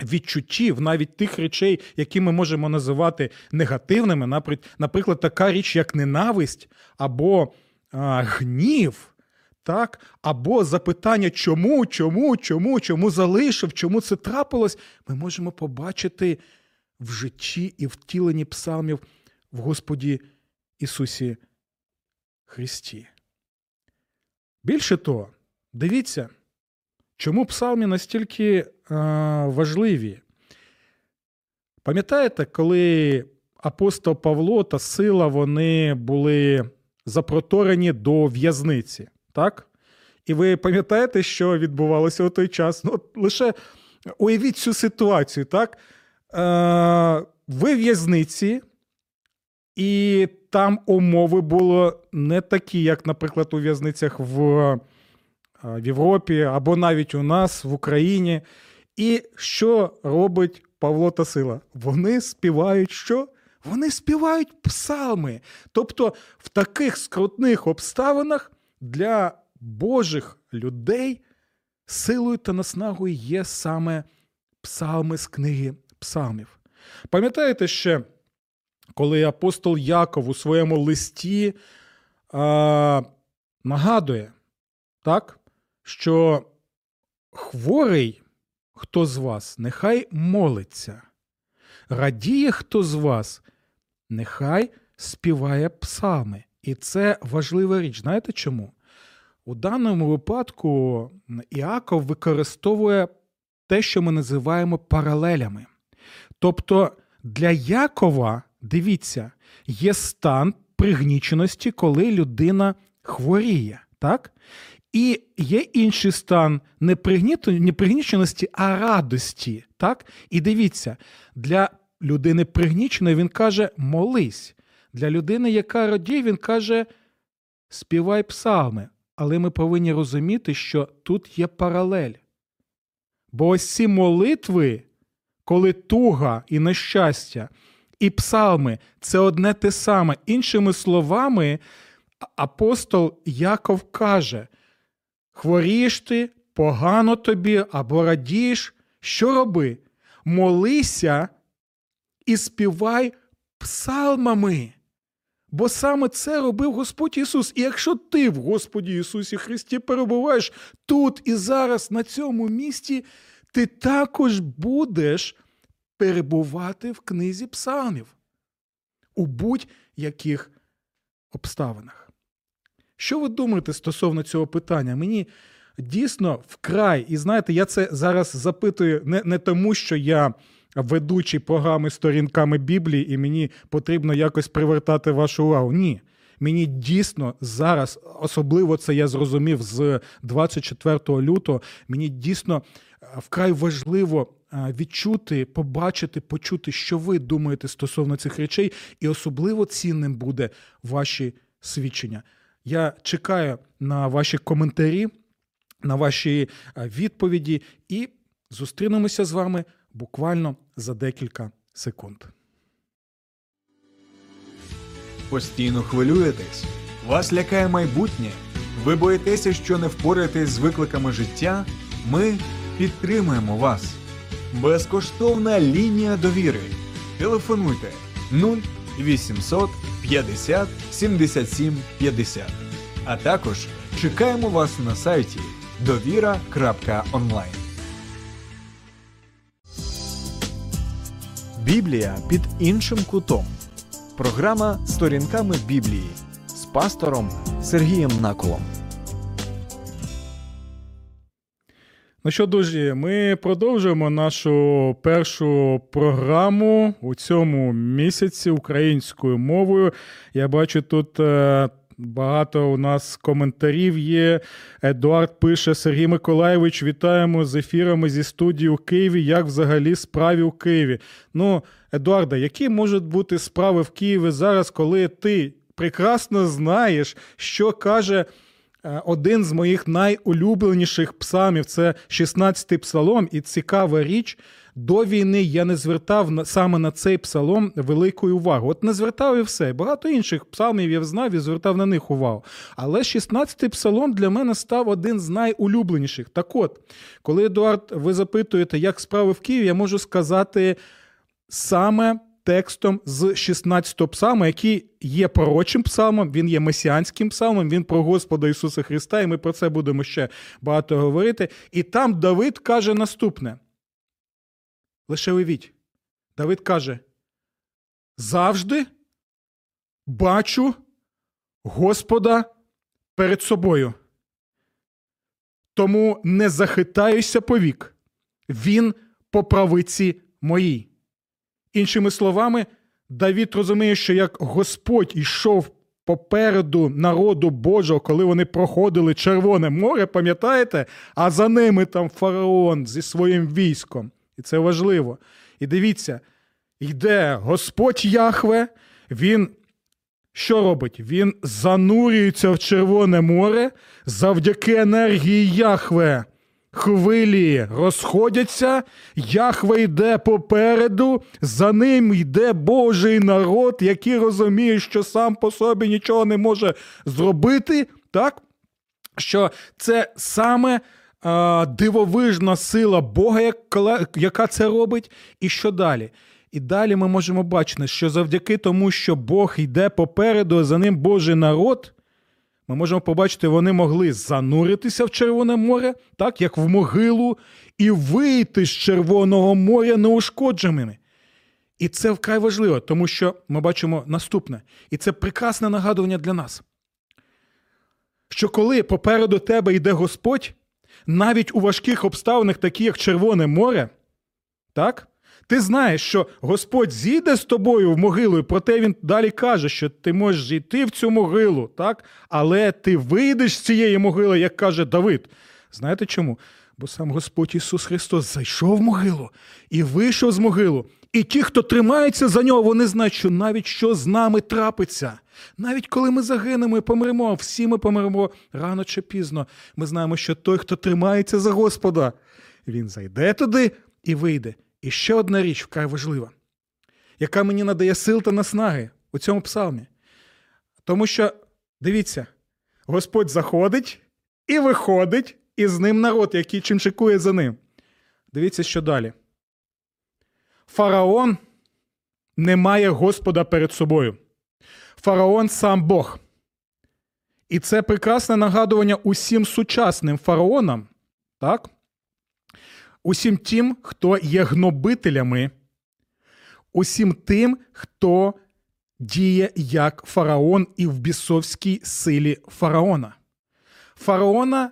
Відчуттів, 0.04 0.82
навіть 0.82 1.18
тих 1.18 1.40
речей, 1.40 1.80
які 1.98 2.22
ми 2.22 2.32
можемо 2.32 2.70
називати 2.70 3.30
негативними, 3.52 4.42
наприклад, 4.78 5.20
така 5.20 5.52
річ, 5.52 5.76
як 5.76 5.96
ненависть 5.96 6.70
або 6.98 7.54
а, 7.92 8.24
гнів, 8.24 9.16
так? 9.64 10.00
або 10.22 10.64
запитання, 10.64 11.30
чому, 11.30 11.86
чому, 11.86 12.38
чому, 12.38 12.80
чому 12.80 13.10
залишив, 13.10 13.74
чому 13.74 14.02
це 14.02 14.16
трапилось, 14.16 14.78
ми 15.08 15.16
можемо 15.16 15.52
побачити 15.52 16.38
в 17.00 17.12
житті 17.12 17.74
і 17.78 17.88
втіленні 17.88 18.46
псалмів 18.46 19.00
в 19.52 19.60
Господі 19.60 20.22
Ісусі 20.80 21.38
Христі. 22.46 23.08
Більше 24.64 24.98
того, 24.98 25.30
дивіться, 25.74 26.30
чому 27.18 27.46
псалми 27.46 27.88
настільки 27.88 28.66
а, 28.90 29.46
важливі. 29.48 30.20
Пам'ятаєте, 31.84 32.46
коли 32.46 33.26
апостол 33.58 34.22
Павло 34.22 34.64
та 34.64 34.80
Сила 34.80 35.28
вони 35.28 35.94
були 35.94 36.70
запроторені 37.06 37.94
до 37.94 38.26
в'язниці, 38.26 39.08
так? 39.32 39.68
І 40.26 40.34
ви 40.34 40.58
пам'ятаєте, 40.58 41.24
що 41.24 41.58
відбувалося 41.58 42.24
у 42.24 42.30
той 42.30 42.48
час? 42.48 42.84
Ну, 42.84 43.00
Лише 43.16 43.54
уявіть 44.18 44.58
цю 44.58 44.74
ситуацію, 44.74 45.46
так? 45.46 45.78
Е, 46.36 47.24
ви 47.48 47.76
в'язниці, 47.76 48.62
і 49.76 50.28
там 50.50 50.80
умови 50.86 51.42
були 51.42 51.94
не 52.12 52.42
такі, 52.42 52.84
як, 52.84 53.06
наприклад, 53.06 53.54
у 53.54 53.58
в'язницях 53.58 54.20
в, 54.20 54.42
е, 54.42 54.80
в 55.64 55.86
Європі 55.86 56.42
або 56.42 56.76
навіть 56.76 57.16
у 57.16 57.24
нас 57.24 57.64
в 57.64 57.74
Україні. 57.74 58.42
І 58.98 59.24
що 59.36 59.94
робить 60.04 60.64
Павло 60.80 61.12
та 61.12 61.26
Сила? 61.26 61.62
Вони 61.74 62.22
співають 62.22 62.92
що? 62.92 63.28
Вони 63.66 63.92
співають 63.92 64.62
псалми. 64.62 65.42
Тобто 65.72 66.14
в 66.38 66.50
таких 66.50 66.98
скрутних 66.98 67.68
обставинах 67.68 68.52
для 68.82 69.32
Божих 69.60 70.38
людей 70.54 71.22
силою 71.86 72.38
та 72.38 72.54
наснагою 72.54 73.14
є 73.14 73.46
саме 73.46 74.04
псалми 74.62 75.18
з 75.18 75.28
книги 75.28 75.74
псалмів. 76.06 76.60
Пам'ятаєте 77.10 77.68
ще, 77.68 78.02
коли 78.94 79.24
апостол 79.24 79.78
Яков 79.78 80.30
у 80.30 80.34
своєму 80.34 80.80
листі 80.80 81.54
а, 82.34 83.02
нагадує, 83.64 84.32
так, 85.02 85.40
що 85.84 86.46
хворий, 87.32 88.22
хто 88.74 89.06
з 89.06 89.18
вас, 89.18 89.60
нехай 89.60 90.08
молиться, 90.12 91.02
радіє 91.90 92.52
хто 92.52 92.84
з 92.84 92.94
вас, 92.94 93.42
нехай 94.10 94.72
співає 94.98 95.70
псалми. 95.70 96.44
І 96.62 96.76
це 96.76 97.18
важлива 97.22 97.82
річ. 97.82 98.02
Знаєте 98.02 98.32
чому? 98.32 98.74
У 99.46 99.56
даному 99.56 100.10
випадку 100.10 101.12
Іаков 101.50 102.04
використовує 102.04 103.08
те, 103.68 103.82
що 103.82 104.02
ми 104.02 104.12
називаємо 104.12 104.78
паралелями. 104.78 105.66
Тобто 106.46 106.92
для 107.24 107.52
Якова, 107.52 108.44
дивіться, 108.62 109.32
є 109.68 109.94
стан 109.94 110.54
пригніченості, 110.76 111.72
коли 111.72 112.12
людина 112.12 112.76
хворіє. 113.02 113.80
так? 114.00 114.34
І 114.94 115.22
є 115.38 115.60
інший 115.60 116.12
стан 116.12 116.62
не 116.80 116.96
пригніченості, 117.74 118.50
а 118.54 118.80
радості. 118.80 119.64
так? 119.78 120.06
І 120.30 120.42
дивіться, 120.42 120.98
для 121.36 121.70
людини 122.02 122.46
пригніченої 122.46 123.16
він 123.16 123.28
каже 123.28 123.70
молись. 123.78 124.56
Для 124.94 125.10
людини, 125.10 125.52
яка 125.52 125.88
радіє, 125.88 126.24
він 126.24 126.38
каже 126.38 126.86
співай 127.70 128.24
псалми. 128.24 128.90
Але 129.16 129.40
ми 129.40 129.52
повинні 129.52 129.94
розуміти, 129.94 130.54
що 130.54 130.90
тут 131.04 131.40
є 131.40 131.48
паралель. 131.48 132.14
Бо 133.32 133.48
ось 133.48 133.70
ці 133.70 133.88
молитви, 133.88 134.84
коли 135.46 135.74
туга 135.74 136.44
і 136.48 136.60
нещастя, 136.60 137.50
і 138.00 138.10
псалми 138.10 138.80
це 139.00 139.20
одне 139.20 139.54
те 139.54 139.72
саме. 139.72 140.16
Іншими 140.26 140.74
словами, 140.74 141.60
апостол 142.36 143.20
Яков 143.26 143.92
каже: 143.92 144.48
хворієш 145.32 146.00
ти, 146.00 146.30
погано 146.54 147.16
тобі 147.16 147.66
або 147.72 148.04
радієш, 148.04 148.76
що 149.00 149.34
роби? 149.36 149.78
Молися 150.26 151.30
і 152.26 152.38
співай 152.38 153.14
псалмами. 153.58 154.74
Бо 155.52 155.70
саме 155.70 156.10
це 156.10 156.42
робив 156.42 156.74
Господь 156.74 157.18
Ісус. 157.18 157.54
І 157.56 157.62
якщо 157.62 157.96
ти 157.96 158.30
в 158.30 158.36
Господі 158.36 158.98
Ісусі 159.00 159.38
Христі 159.38 159.80
перебуваєш 159.80 160.54
тут 160.86 161.22
і 161.26 161.34
зараз, 161.34 161.92
на 161.92 162.04
цьому 162.04 162.50
місці, 162.50 163.06
ти 163.56 163.66
також 163.66 164.40
будеш 164.40 165.36
перебувати 165.98 166.92
в 166.92 167.00
книзі 167.00 167.48
псалмів 167.48 168.16
у 169.16 169.26
будь-яких 169.26 170.52
обставинах. 171.32 172.10
Що 172.98 173.20
ви 173.20 173.30
думаєте 173.30 173.74
стосовно 173.74 174.24
цього 174.24 174.48
питання? 174.48 174.96
Мені 174.96 175.28
дійсно 175.78 176.44
вкрай, 176.48 177.06
і 177.10 177.18
знаєте, 177.18 177.54
я 177.54 177.66
це 177.66 177.90
зараз 177.92 178.32
запитую 178.32 179.02
не, 179.06 179.22
не 179.26 179.38
тому, 179.38 179.74
що 179.74 179.96
я 179.96 180.34
ведучий 180.76 181.40
програми 181.40 181.90
сторінками 181.90 182.58
Біблії, 182.58 183.14
і 183.14 183.18
мені 183.18 183.52
потрібно 183.70 184.14
якось 184.14 184.48
привертати 184.48 185.12
вашу 185.12 185.46
увагу. 185.46 185.72
Ні. 185.72 186.02
Мені 186.40 186.66
дійсно 186.66 187.36
зараз, 187.42 188.00
особливо 188.22 188.78
це 188.78 188.96
я 188.96 189.08
зрозумів 189.08 189.62
з 189.62 190.00
24 190.24 191.00
лютого. 191.10 191.62
Мені 191.88 192.10
дійсно 192.10 192.64
е, 193.02 193.08
вкрай 193.18 193.52
важливо 193.52 194.34
е, 194.54 194.76
відчути, 194.80 195.46
побачити, 195.46 196.22
почути, 196.22 196.72
що 196.72 196.98
ви 196.98 197.20
думаєте 197.20 197.68
стосовно 197.68 198.16
цих 198.16 198.40
речей, 198.40 198.72
і 199.00 199.08
особливо 199.08 199.66
цінним 199.66 200.16
буде 200.16 200.50
ваші 200.84 201.34
свідчення. 201.60 202.24
Я 202.66 202.94
чекаю 203.02 203.60
на 203.80 204.08
ваші 204.08 204.38
коментарі, 204.38 205.08
на 205.84 205.96
ваші 205.96 206.50
е, 206.78 206.88
відповіді, 206.88 207.62
і 207.90 208.10
зустрінемося 208.52 209.26
з 209.26 209.32
вами 209.32 209.66
буквально 209.94 210.56
за 210.78 210.94
декілька 210.94 211.52
секунд. 211.74 212.24
Постійно 215.36 215.84
хвилюєтесь? 215.84 216.64
Вас 217.08 217.34
лякає 217.34 217.68
майбутнє? 217.68 218.30
Ви 218.84 218.96
боїтеся, 218.96 219.54
що 219.54 219.78
не 219.78 219.88
впораєтесь 219.88 220.50
з 220.50 220.58
викликами 220.58 221.12
життя? 221.12 221.66
Ми 222.10 222.38
підтримуємо 222.78 223.58
вас. 223.58 223.84
Безкоштовна 224.54 225.60
лінія 225.60 226.18
довіри. 226.18 226.60
Телефонуйте 227.18 227.92
0800 229.00 229.70
50 230.02 230.68
77 230.92 231.78
50. 231.98 232.44
А 233.06 233.18
також 233.18 233.68
чекаємо 234.02 234.50
вас 234.50 234.72
на 234.86 234.96
сайті 234.96 235.40
довіра.онлайн. 235.80 237.52
Біблія 241.64 242.18
під 242.30 242.42
іншим 242.60 243.00
кутом. 243.04 243.46
Програма 244.18 244.80
Сторінками 244.88 245.56
Біблії 245.68 246.10
з 246.48 246.66
пастором 246.66 247.30
Сергієм 247.62 248.12
Наколом. 248.22 248.62
Ну 252.24 252.32
що, 252.32 252.46
друзі, 252.46 252.94
ми 252.96 253.36
продовжуємо 253.36 254.10
нашу 254.10 254.96
першу 255.02 255.82
програму 255.92 256.94
у 257.02 257.16
цьому 257.16 257.74
місяці 257.74 258.50
українською 258.50 259.38
мовою. 259.38 259.94
Я 260.34 260.48
бачу 260.48 260.82
тут 260.82 261.20
е, 261.20 261.70
Багато 261.98 262.72
у 262.72 262.78
нас 262.78 263.18
коментарів 263.18 263.98
є. 263.98 264.40
Едуард 264.84 265.40
пише: 265.40 265.76
Сергій 265.76 266.08
Миколаєвич, 266.08 266.84
вітаємо 266.84 267.46
з 267.46 267.56
ефірами 267.56 268.10
зі 268.10 268.24
студії 268.24 268.70
у 268.70 268.78
Києві. 268.78 269.26
Як 269.26 269.46
взагалі 269.46 269.96
справи 269.96 270.42
у 270.42 270.52
Києві? 270.52 271.00
Ну, 271.34 271.64
Едуарда, 271.94 272.38
які 272.38 272.70
можуть 272.70 273.04
бути 273.04 273.40
справи 273.40 273.82
в 273.82 273.90
Києві 273.90 274.32
зараз, 274.32 274.70
коли 274.70 275.08
ти 275.08 275.54
прекрасно 275.76 276.48
знаєш, 276.48 277.18
що 277.38 277.72
каже 277.72 278.26
Е, 278.86 279.02
один 279.06 279.46
з 279.46 279.52
моїх 279.52 279.88
найулюбленіших 279.88 281.14
псалмів 281.14 281.66
це 281.66 281.94
16-й 282.10 282.78
псалом, 282.78 283.30
і 283.32 283.42
цікава 283.42 284.04
річ. 284.04 284.38
До 284.76 285.06
війни 285.06 285.42
я 285.42 285.66
не 285.66 285.76
звертав 285.76 286.32
на, 286.32 286.46
саме 286.46 286.80
на 286.80 286.92
цей 286.92 287.18
псалом 287.18 287.74
великої 287.76 288.34
уваги. 288.34 288.68
От 288.68 288.84
не 288.84 288.94
звертав 288.94 289.38
і 289.38 289.42
все. 289.42 289.74
Багато 289.74 290.10
інших 290.10 290.46
псалмів 290.46 290.92
я 290.92 291.04
знав 291.04 291.34
і 291.34 291.40
звертав 291.40 291.78
на 291.78 291.86
них 291.86 292.12
увагу. 292.12 292.44
Але 292.76 293.00
16-й 293.00 293.70
псалом 293.70 294.14
для 294.14 294.30
мене 294.30 294.56
став 294.56 294.90
один 294.90 295.20
з 295.20 295.30
найулюбленіших. 295.30 296.30
Так 296.30 296.56
от, 296.56 296.80
коли 297.22 297.46
Едуард, 297.46 297.92
ви 297.92 298.14
запитуєте, 298.14 298.78
як 298.78 299.00
справи 299.00 299.32
в 299.32 299.40
Києві, 299.40 299.66
я 299.66 299.74
можу 299.74 300.00
сказати 300.00 300.76
саме 301.50 302.20
текстом 302.44 303.02
з 303.06 303.24
16-го 303.24 304.08
псалма, 304.08 304.48
який 304.48 304.86
є 305.02 305.28
пророчим 305.28 305.84
псалмом, 305.84 306.32
він 306.32 306.50
є 306.50 306.60
месіанським 306.60 307.30
псалмом, 307.30 307.70
він 307.70 307.84
про 307.84 308.04
Господа 308.04 308.48
Ісуса 308.48 308.82
Христа, 308.82 309.22
і 309.22 309.28
ми 309.28 309.38
про 309.38 309.54
це 309.54 309.70
будемо 309.70 310.04
ще 310.04 310.30
багато 310.62 310.98
говорити. 310.98 311.50
І 311.72 311.84
там 311.84 312.20
Давид 312.20 312.60
каже 312.60 312.94
наступне. 312.94 313.58
Лише 315.08 315.32
уявіть, 315.32 315.74
Давид 316.38 316.62
каже: 316.62 317.00
завжди 318.18 318.86
бачу 320.08 320.76
Господа 321.64 322.56
перед 323.16 323.42
собою. 323.42 323.94
Тому 325.74 326.22
не 326.24 326.50
захитаюся 326.50 327.42
повік. 327.42 327.96
Він 328.50 328.94
по 329.30 329.44
правиці 329.44 330.22
моїй. 330.42 330.90
Іншими 331.74 332.12
словами, 332.12 332.66
Давід 333.10 333.56
розуміє, 333.56 333.96
що 333.96 334.14
як 334.14 334.38
Господь 334.40 335.12
йшов 335.16 335.72
попереду 336.06 336.90
народу 336.90 337.50
Божого, 337.50 338.00
коли 338.00 338.24
вони 338.24 338.46
проходили 338.46 339.14
Червоне 339.14 339.70
море, 339.70 340.06
пам'ятаєте? 340.06 340.86
А 341.16 341.32
за 341.32 341.50
ними 341.50 341.86
там 341.86 342.10
фараон 342.10 342.88
зі 342.88 343.02
своїм 343.02 343.48
військом. 343.48 344.12
І 344.38 344.42
це 344.42 344.58
важливо. 344.58 345.18
І 345.60 345.68
дивіться, 345.68 346.20
йде 346.80 347.40
Господь 347.42 348.06
Яхве, 348.06 348.68
він 349.12 349.50
що 350.38 350.62
робить? 350.62 351.00
Він 351.00 351.34
занурюється 351.44 352.52
в 352.52 352.60
Червоне 352.60 353.22
море 353.22 353.72
завдяки 354.06 354.76
енергії 354.76 355.52
Яхве. 355.52 356.26
Хвилі 356.72 357.68
розходяться, 357.72 358.84
Яхве 359.16 359.82
йде 359.82 360.18
попереду, 360.18 361.24
за 361.42 361.74
ним 361.74 362.14
йде 362.14 362.54
Божий 362.54 363.20
народ, 363.20 363.78
який 363.82 364.18
розуміє, 364.18 364.80
що 364.80 365.04
сам 365.04 365.36
по 365.36 365.52
собі 365.52 365.88
нічого 365.88 366.26
не 366.26 366.38
може 366.38 366.74
зробити, 367.06 367.88
так? 368.12 368.42
Що 369.18 369.52
це 369.78 370.14
саме 370.18 370.80
дивовижна 371.68 372.56
сила 372.56 373.02
Бога, 373.02 373.42
яка 374.16 374.48
це 374.48 374.66
робить, 374.66 375.12
і 375.40 375.50
що 375.50 375.72
далі? 375.72 376.12
І 376.52 376.60
далі 376.60 376.96
ми 376.96 377.08
можемо 377.08 377.44
бачити, 377.44 377.88
що 377.88 378.10
завдяки 378.10 378.58
тому, 378.58 378.92
що 378.92 379.16
Бог 379.16 379.56
йде 379.58 379.90
попереду, 379.90 380.64
за 380.64 380.78
ним 380.78 380.98
Божий 380.98 381.36
народ 381.36 381.94
ми 382.68 382.76
можемо 382.76 383.02
побачити, 383.02 383.48
вони 383.48 383.74
могли 383.74 384.14
зануритися 384.14 385.06
в 385.06 385.10
Червоне 385.10 385.56
море, 385.56 385.94
так 386.16 386.42
як 386.42 386.58
в 386.58 386.68
могилу, 386.68 387.38
і 387.78 387.92
вийти 387.92 388.66
з 388.66 388.70
Червоного 388.70 389.56
моря 389.56 389.98
неушкодженими. 389.98 390.98
І 391.80 391.88
це 391.88 392.12
вкрай 392.12 392.38
важливо, 392.38 392.80
тому 392.80 393.08
що 393.08 393.36
ми 393.50 393.62
бачимо 393.62 394.04
наступне. 394.08 394.62
І 394.90 394.98
це 394.98 395.12
прекрасне 395.12 395.70
нагадування 395.70 396.18
для 396.18 396.34
нас. 396.34 396.62
Що 398.30 398.50
коли 398.50 398.84
попереду 398.84 399.40
тебе 399.40 399.74
йде 399.74 399.92
Господь, 399.92 400.54
навіть 401.08 401.56
у 401.56 401.60
важких 401.60 402.06
обставинах, 402.06 402.58
такі 402.58 402.84
як 402.84 402.98
Червоне 402.98 403.48
море, 403.48 403.90
так? 404.74 405.08
Ти 405.48 405.62
знаєш, 405.62 406.02
що 406.02 406.28
Господь 406.42 406.92
зійде 406.92 407.36
з 407.36 407.46
тобою 407.46 407.94
в 407.94 407.98
могилу, 407.98 408.38
і 408.38 408.44
проте 408.44 408.80
він 408.80 408.96
далі 409.02 409.32
каже, 409.32 409.70
що 409.70 409.90
ти 409.90 410.14
можеш 410.14 410.52
йти 410.52 410.86
в 410.86 410.92
цю 410.92 411.10
могилу, 411.10 411.68
так? 411.78 412.04
але 412.30 412.72
ти 412.72 412.98
вийдеш 412.98 413.58
з 413.58 413.60
цієї 413.60 413.98
могили, 413.98 414.40
як 414.40 414.56
каже 414.56 414.86
Давид. 414.86 415.30
Знаєте 415.72 416.06
чому? 416.06 416.40
Бо 416.78 416.88
сам 416.88 417.12
Господь 417.12 417.56
Ісус 417.56 417.86
Христос 417.86 418.34
зайшов 418.34 418.78
в 418.78 418.82
могилу 418.82 419.30
і 419.70 419.84
вийшов 419.84 420.32
з 420.32 420.40
могилу. 420.40 420.86
І 421.16 421.24
ті, 421.24 421.44
хто 421.44 421.62
тримається 421.62 422.28
за 422.28 422.44
нього, 422.44 422.62
вони 422.62 422.88
знають, 422.88 423.14
що 423.14 423.30
навіть 423.30 423.66
що 423.66 423.96
з 423.96 424.08
нами 424.08 424.42
трапиться. 424.42 425.20
Навіть 425.58 425.88
коли 425.88 426.12
ми 426.12 426.22
загинемо 426.22 426.78
і 426.78 426.82
помремо, 426.82 427.34
всі 427.34 427.68
ми 427.68 427.78
помремо 427.78 428.32
рано 428.54 428.84
чи 428.84 429.02
пізно. 429.02 429.48
Ми 429.76 429.86
знаємо, 429.86 430.18
що 430.18 430.36
той, 430.36 430.58
хто 430.58 430.76
тримається 430.76 431.40
за 431.40 431.52
Господа, 431.52 432.14
він 432.68 432.90
зайде 432.90 433.34
туди 433.34 433.72
і 434.04 434.16
вийде. 434.16 434.56
І 434.82 434.92
ще 434.92 435.14
одна 435.14 435.42
річ 435.44 435.64
вкрай 435.64 435.86
важлива, 435.86 436.32
яка 437.20 437.44
мені 437.44 437.64
надає 437.64 437.96
сил 437.96 438.22
та 438.22 438.32
наснаги 438.32 438.90
у 439.12 439.20
цьому 439.20 439.42
псалмі. 439.42 439.88
Тому 440.84 441.08
що, 441.08 441.34
дивіться, 441.82 442.28
Господь 442.88 443.30
заходить 443.30 444.02
і 444.48 444.60
виходить, 444.60 445.36
і 445.58 445.68
з 445.68 445.80
ним 445.80 446.02
народ, 446.02 446.32
який 446.34 446.62
чимчикує 446.62 447.20
за 447.20 447.34
ним. 447.34 447.56
Дивіться, 448.34 448.64
що 448.64 448.82
далі. 448.82 449.14
Фараон 450.68 451.38
не 452.38 452.56
має 452.56 452.90
Господа 452.90 453.44
перед 453.44 453.72
собою. 453.72 454.18
Фараон 455.02 455.50
сам 455.50 455.84
Бог. 455.88 456.20
І 457.50 457.60
це 457.60 457.82
прекрасне 457.82 458.36
нагадування 458.36 458.96
усім 458.96 459.46
сучасним 459.46 460.18
фараонам, 460.18 460.88
так? 461.40 461.70
усім 463.06 463.38
тим, 463.38 463.78
хто 463.82 464.18
є 464.18 464.44
гнобителями, 464.44 465.52
усім 466.74 467.14
тим, 467.14 467.58
хто 467.72 468.34
діє 469.00 469.52
як 469.56 470.04
фараон 470.06 470.68
і 470.78 470.88
в 470.88 471.00
бісовській 471.00 471.82
силі 471.84 472.38
фараона. 472.48 473.16
Фараона 473.96 474.72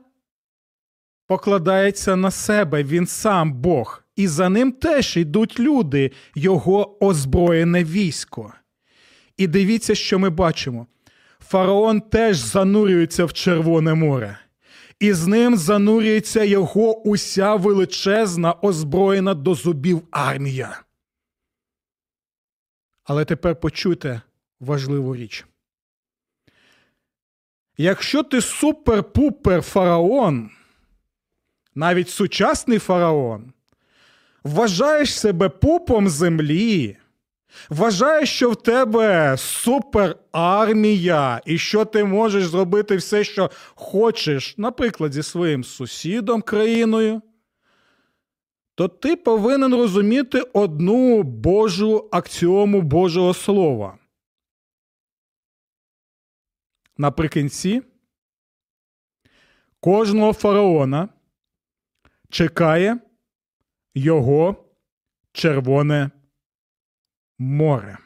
покладається 1.28 2.16
на 2.16 2.32
себе, 2.32 2.84
він 2.84 3.08
сам 3.08 3.54
Бог, 3.54 4.03
і 4.16 4.28
за 4.28 4.50
ним 4.50 4.72
теж 4.72 5.18
йдуть 5.18 5.60
люди, 5.60 6.12
його 6.36 7.06
озброєне 7.06 7.84
військо. 7.84 8.54
І 9.38 9.48
дивіться, 9.48 9.96
що 9.96 10.20
ми 10.20 10.30
бачимо. 10.30 10.88
Фараон 11.40 12.02
теж 12.02 12.38
занурюється 12.38 13.26
в 13.26 13.34
Червоне 13.34 13.94
море 13.94 14.40
і 15.04 15.14
з 15.14 15.28
ним 15.28 15.58
занурюється 15.58 16.44
його 16.44 17.02
уся 17.02 17.56
величезна, 17.56 18.54
озброєна 18.54 19.34
до 19.34 19.56
зубів 19.56 20.08
армія. 20.12 20.82
Але 23.04 23.26
тепер 23.26 23.60
почуйте 23.60 24.22
важливу 24.60 25.16
річ. 25.16 25.46
Якщо 27.78 28.24
ти 28.24 28.40
супер-пупер 28.40 29.62
фараон, 29.62 30.50
навіть 31.76 32.10
сучасний 32.10 32.80
фараон, 32.80 33.53
вважаєш 34.44 35.20
себе 35.20 35.50
пупом 35.50 36.10
землі, 36.10 36.98
Вважаєш, 37.70 38.30
що 38.30 38.52
в 38.52 38.56
тебе 38.56 39.38
суперармія, 39.38 41.42
і 41.46 41.58
що 41.58 41.86
ти 41.86 42.04
можеш 42.04 42.48
зробити 42.48 42.96
все, 42.96 43.24
що 43.24 43.52
хочеш, 43.76 44.58
наприклад, 44.58 45.14
зі 45.14 45.24
своїм 45.24 45.64
сусідом 45.64 46.42
країною, 46.42 47.22
то 48.76 48.88
ти 48.88 49.16
повинен 49.16 49.76
розуміти 49.76 50.42
одну 50.54 51.24
Божу 51.24 52.10
акціому 52.12 52.82
Божого 52.82 53.34
Слова. 53.34 53.98
Наприкінці 56.98 57.82
кожного 59.80 60.34
фараона 60.34 61.10
чекає 62.30 63.00
його 63.96 64.56
червоне 65.32 66.12
море. 67.40 67.98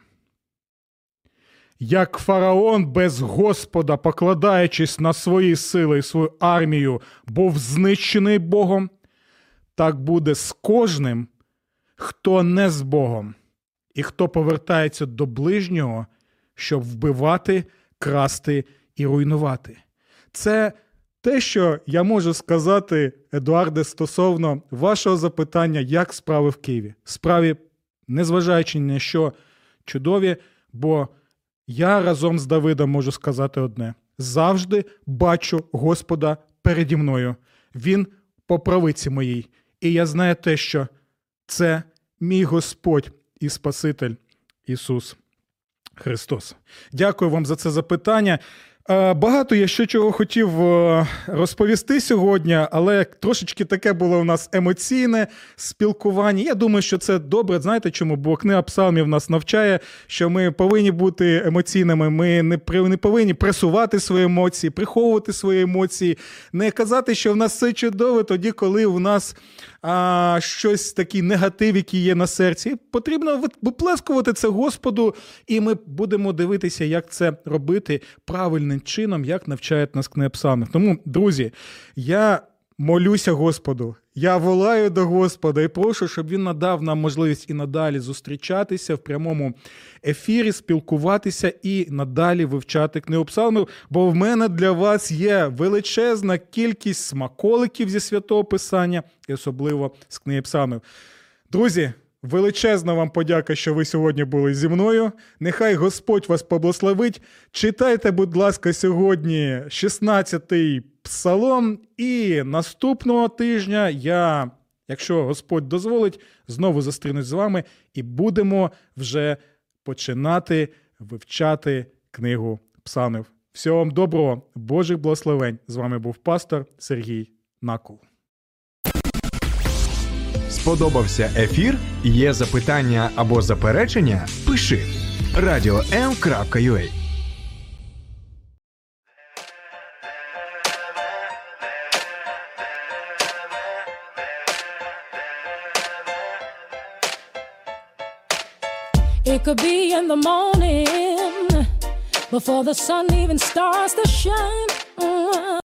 Як 1.80 2.17
фараон 2.17 2.86
без 2.86 3.21
Господа, 3.21 3.97
покладаючись 3.97 5.00
на 5.00 5.13
свої 5.13 5.56
сили 5.56 6.00
і 6.00 6.02
свою 6.02 6.34
армію, 6.39 7.02
був 7.28 7.58
знищений 7.58 8.39
Богом, 8.39 8.89
так 9.76 10.00
буде 10.00 10.36
з 10.36 10.52
кожним, 10.52 11.28
хто 11.95 12.43
не 12.43 12.69
з 12.69 12.82
Богом, 12.82 13.36
і 13.93 14.04
хто 14.04 14.30
повертається 14.30 15.06
до 15.06 15.26
ближнього, 15.26 16.06
щоб 16.56 16.84
вбивати, 16.84 17.63
красти 18.00 18.65
і 18.95 19.06
руйнувати. 19.06 19.78
Це 20.32 20.73
те, 21.28 21.42
що 21.42 21.80
я 21.86 22.04
можу 22.04 22.34
сказати, 22.34 23.13
Едуарде, 23.34 23.84
стосовно 23.84 24.62
вашого 24.72 25.18
запитання, 25.18 25.80
як 25.80 26.13
справи 26.13 26.50
в 26.50 26.56
Києві. 26.56 26.94
Справі, 27.04 27.56
незважаючи 28.08 28.80
на 28.80 29.00
що 29.00 29.34
чудові, 29.86 30.38
бо 30.74 31.08
я 31.68 32.02
разом 32.02 32.40
з 32.40 32.46
Давидом 32.46 32.90
можу 32.90 33.12
сказати 33.12 33.62
одне: 33.62 33.94
завжди 34.18 34.86
бачу 35.06 35.66
Господа 35.72 36.38
переді 36.62 36.96
мною. 36.96 37.36
Він 37.76 38.08
по 38.46 38.60
правиці 38.60 39.10
моїй. 39.10 39.50
І 39.82 39.94
я 39.94 40.06
знаю 40.06 40.36
те, 40.36 40.58
що 40.58 40.88
це 41.48 41.84
мій 42.20 42.44
Господь 42.44 43.12
і 43.40 43.50
Спаситель 43.50 44.13
Ісус 44.66 45.18
Христос. 45.96 46.56
Дякую 46.92 47.32
вам 47.32 47.46
за 47.46 47.56
це 47.56 47.72
запитання. 47.72 48.40
Е, 48.89 49.13
Багато 49.13 49.56
я 49.56 49.67
ще 49.67 49.86
чого 49.86 50.12
хотів 50.12 50.62
е, 50.62 51.08
розповісти 51.28 52.02
сьогодні, 52.02 52.60
але 52.71 53.04
трошечки 53.04 53.65
таке 53.65 53.93
було 53.93 54.19
у 54.19 54.23
нас 54.23 54.50
емоційне 54.54 55.28
спілкування. 55.56 56.43
Я 56.43 56.56
думаю, 56.56 56.82
що 56.82 56.97
це 56.97 57.19
добре. 57.19 57.60
Знаєте 57.60 57.91
чому? 57.91 58.15
Бо 58.15 58.36
книга 58.36 58.62
псалмів 58.62 59.08
нас 59.08 59.30
навчає, 59.30 59.80
що 60.08 60.30
ми 60.30 60.52
повинні 60.52 60.91
бути 60.91 61.43
емоційними. 61.45 62.10
Ми 62.10 62.43
не 62.43 62.60
не 62.71 62.97
повинні 62.97 63.34
пресувати 63.34 64.00
свої 64.00 64.26
емоції, 64.26 64.71
приховувати 64.71 65.34
свої 65.34 65.62
емоції, 65.62 66.17
не 66.54 66.71
казати, 66.71 67.15
що 67.15 67.34
в 67.34 67.36
нас 67.36 67.56
все 67.56 67.73
чудово, 67.73 68.23
тоді, 68.23 68.52
коли 68.52 68.86
у 68.86 69.00
нас 69.00 69.36
а, 69.82 70.40
щось 70.42 70.94
такий 70.94 71.22
негатив, 71.22 71.76
який 71.76 72.02
є 72.02 72.16
на 72.16 72.28
серці. 72.28 72.76
Потрібно 72.92 73.44
виплескувати 73.62 74.34
це 74.34 74.48
Господу, 74.48 75.16
і 75.48 75.62
ми 75.62 75.76
будемо 75.86 76.34
дивитися, 76.34 76.86
як 76.86 77.12
це 77.12 77.38
робити 77.46 78.02
правильним 78.26 78.82
чином, 78.82 79.26
як 79.26 79.48
навчають 79.48 79.96
нас 79.96 80.08
книга 80.08 80.30
псалмів. 80.30 80.68
Тому, 80.74 80.98
друзі, 81.06 81.52
я 81.96 82.42
молюся 82.78 83.32
Господу. 83.32 83.96
Я 84.19 84.38
волаю 84.38 84.89
до 84.89 85.06
Господа 85.06 85.62
і 85.62 85.67
прошу, 85.67 86.08
щоб 86.08 86.27
він 86.27 86.43
надав 86.43 86.84
нам 86.84 86.99
можливість 86.99 87.49
і 87.49 87.53
надалі 87.53 87.99
зустрічатися 87.99 88.95
в 88.95 88.97
прямому 88.97 89.53
ефірі, 90.06 90.51
спілкуватися 90.51 91.53
і 91.63 91.88
надалі 91.89 92.45
вивчати 92.45 93.01
книгу 93.01 93.25
псалмів. 93.25 93.67
Бо 93.89 94.10
в 94.10 94.15
мене 94.15 94.47
для 94.47 94.71
вас 94.71 95.12
є 95.12 95.45
величезна 95.45 96.38
кількість 96.38 97.01
смаколиків 97.01 97.89
зі 97.89 97.99
святого 97.99 98.43
писання, 98.43 99.03
і 99.27 99.34
особливо 99.34 99.95
з 100.10 100.17
книги 100.17 100.41
псалмів. 100.41 100.82
Друзі, 101.51 101.93
величезна 102.23 102.93
вам 102.93 103.10
подяка, 103.10 103.56
що 103.56 103.73
ви 103.73 103.86
сьогодні 103.86 104.23
були 104.23 104.53
зі 104.53 104.67
мною. 104.67 105.12
Нехай 105.39 105.75
Господь 105.75 106.25
вас 106.30 106.43
поблагословить. 106.43 107.21
Читайте, 107.51 108.12
будь 108.12 108.36
ласка, 108.36 108.73
сьогодні 108.73 109.62
16-й 109.67 110.84
псалом, 111.08 111.80
і 111.98 112.41
наступного 112.46 113.30
тижня 113.30 113.89
я, 113.89 114.52
якщо 114.88 115.24
Господь 115.24 115.70
дозволить, 115.70 116.20
знову 116.48 116.82
зустрінусь 116.82 117.26
з 117.26 117.32
вами 117.32 117.63
і 117.93 118.04
будемо 118.04 118.72
вже 118.98 119.38
починати 119.84 120.70
вивчати 121.00 121.86
книгу 122.12 122.60
псалмів. 122.84 123.26
Всього 123.54 123.78
вам 123.78 123.91
доброго, 123.91 124.41
Божих 124.56 124.98
благословень. 124.98 125.60
З 125.67 125.76
вами 125.76 126.00
був 126.00 126.17
пастор 126.17 126.65
Сергій 126.78 127.32
Накол. 127.62 128.00
Сподобався 130.50 131.32
ефір? 131.38 131.78
Є 132.04 132.34
запитання 132.34 133.10
або 133.15 133.41
заперечення? 133.41 134.28
Пиши 134.48 134.80
radio.m.ua 135.36 137.07
could 149.47 149.62
be 149.62 149.93
in 149.93 150.10
the 150.10 150.15
morning 150.17 150.86
before 152.29 152.65
the 152.65 152.73
sun 152.73 153.05
even 153.13 153.39
starts 153.39 153.93
to 153.93 154.05
shine. 154.05 154.67
Mm 154.97 155.29
-hmm. 155.31 155.47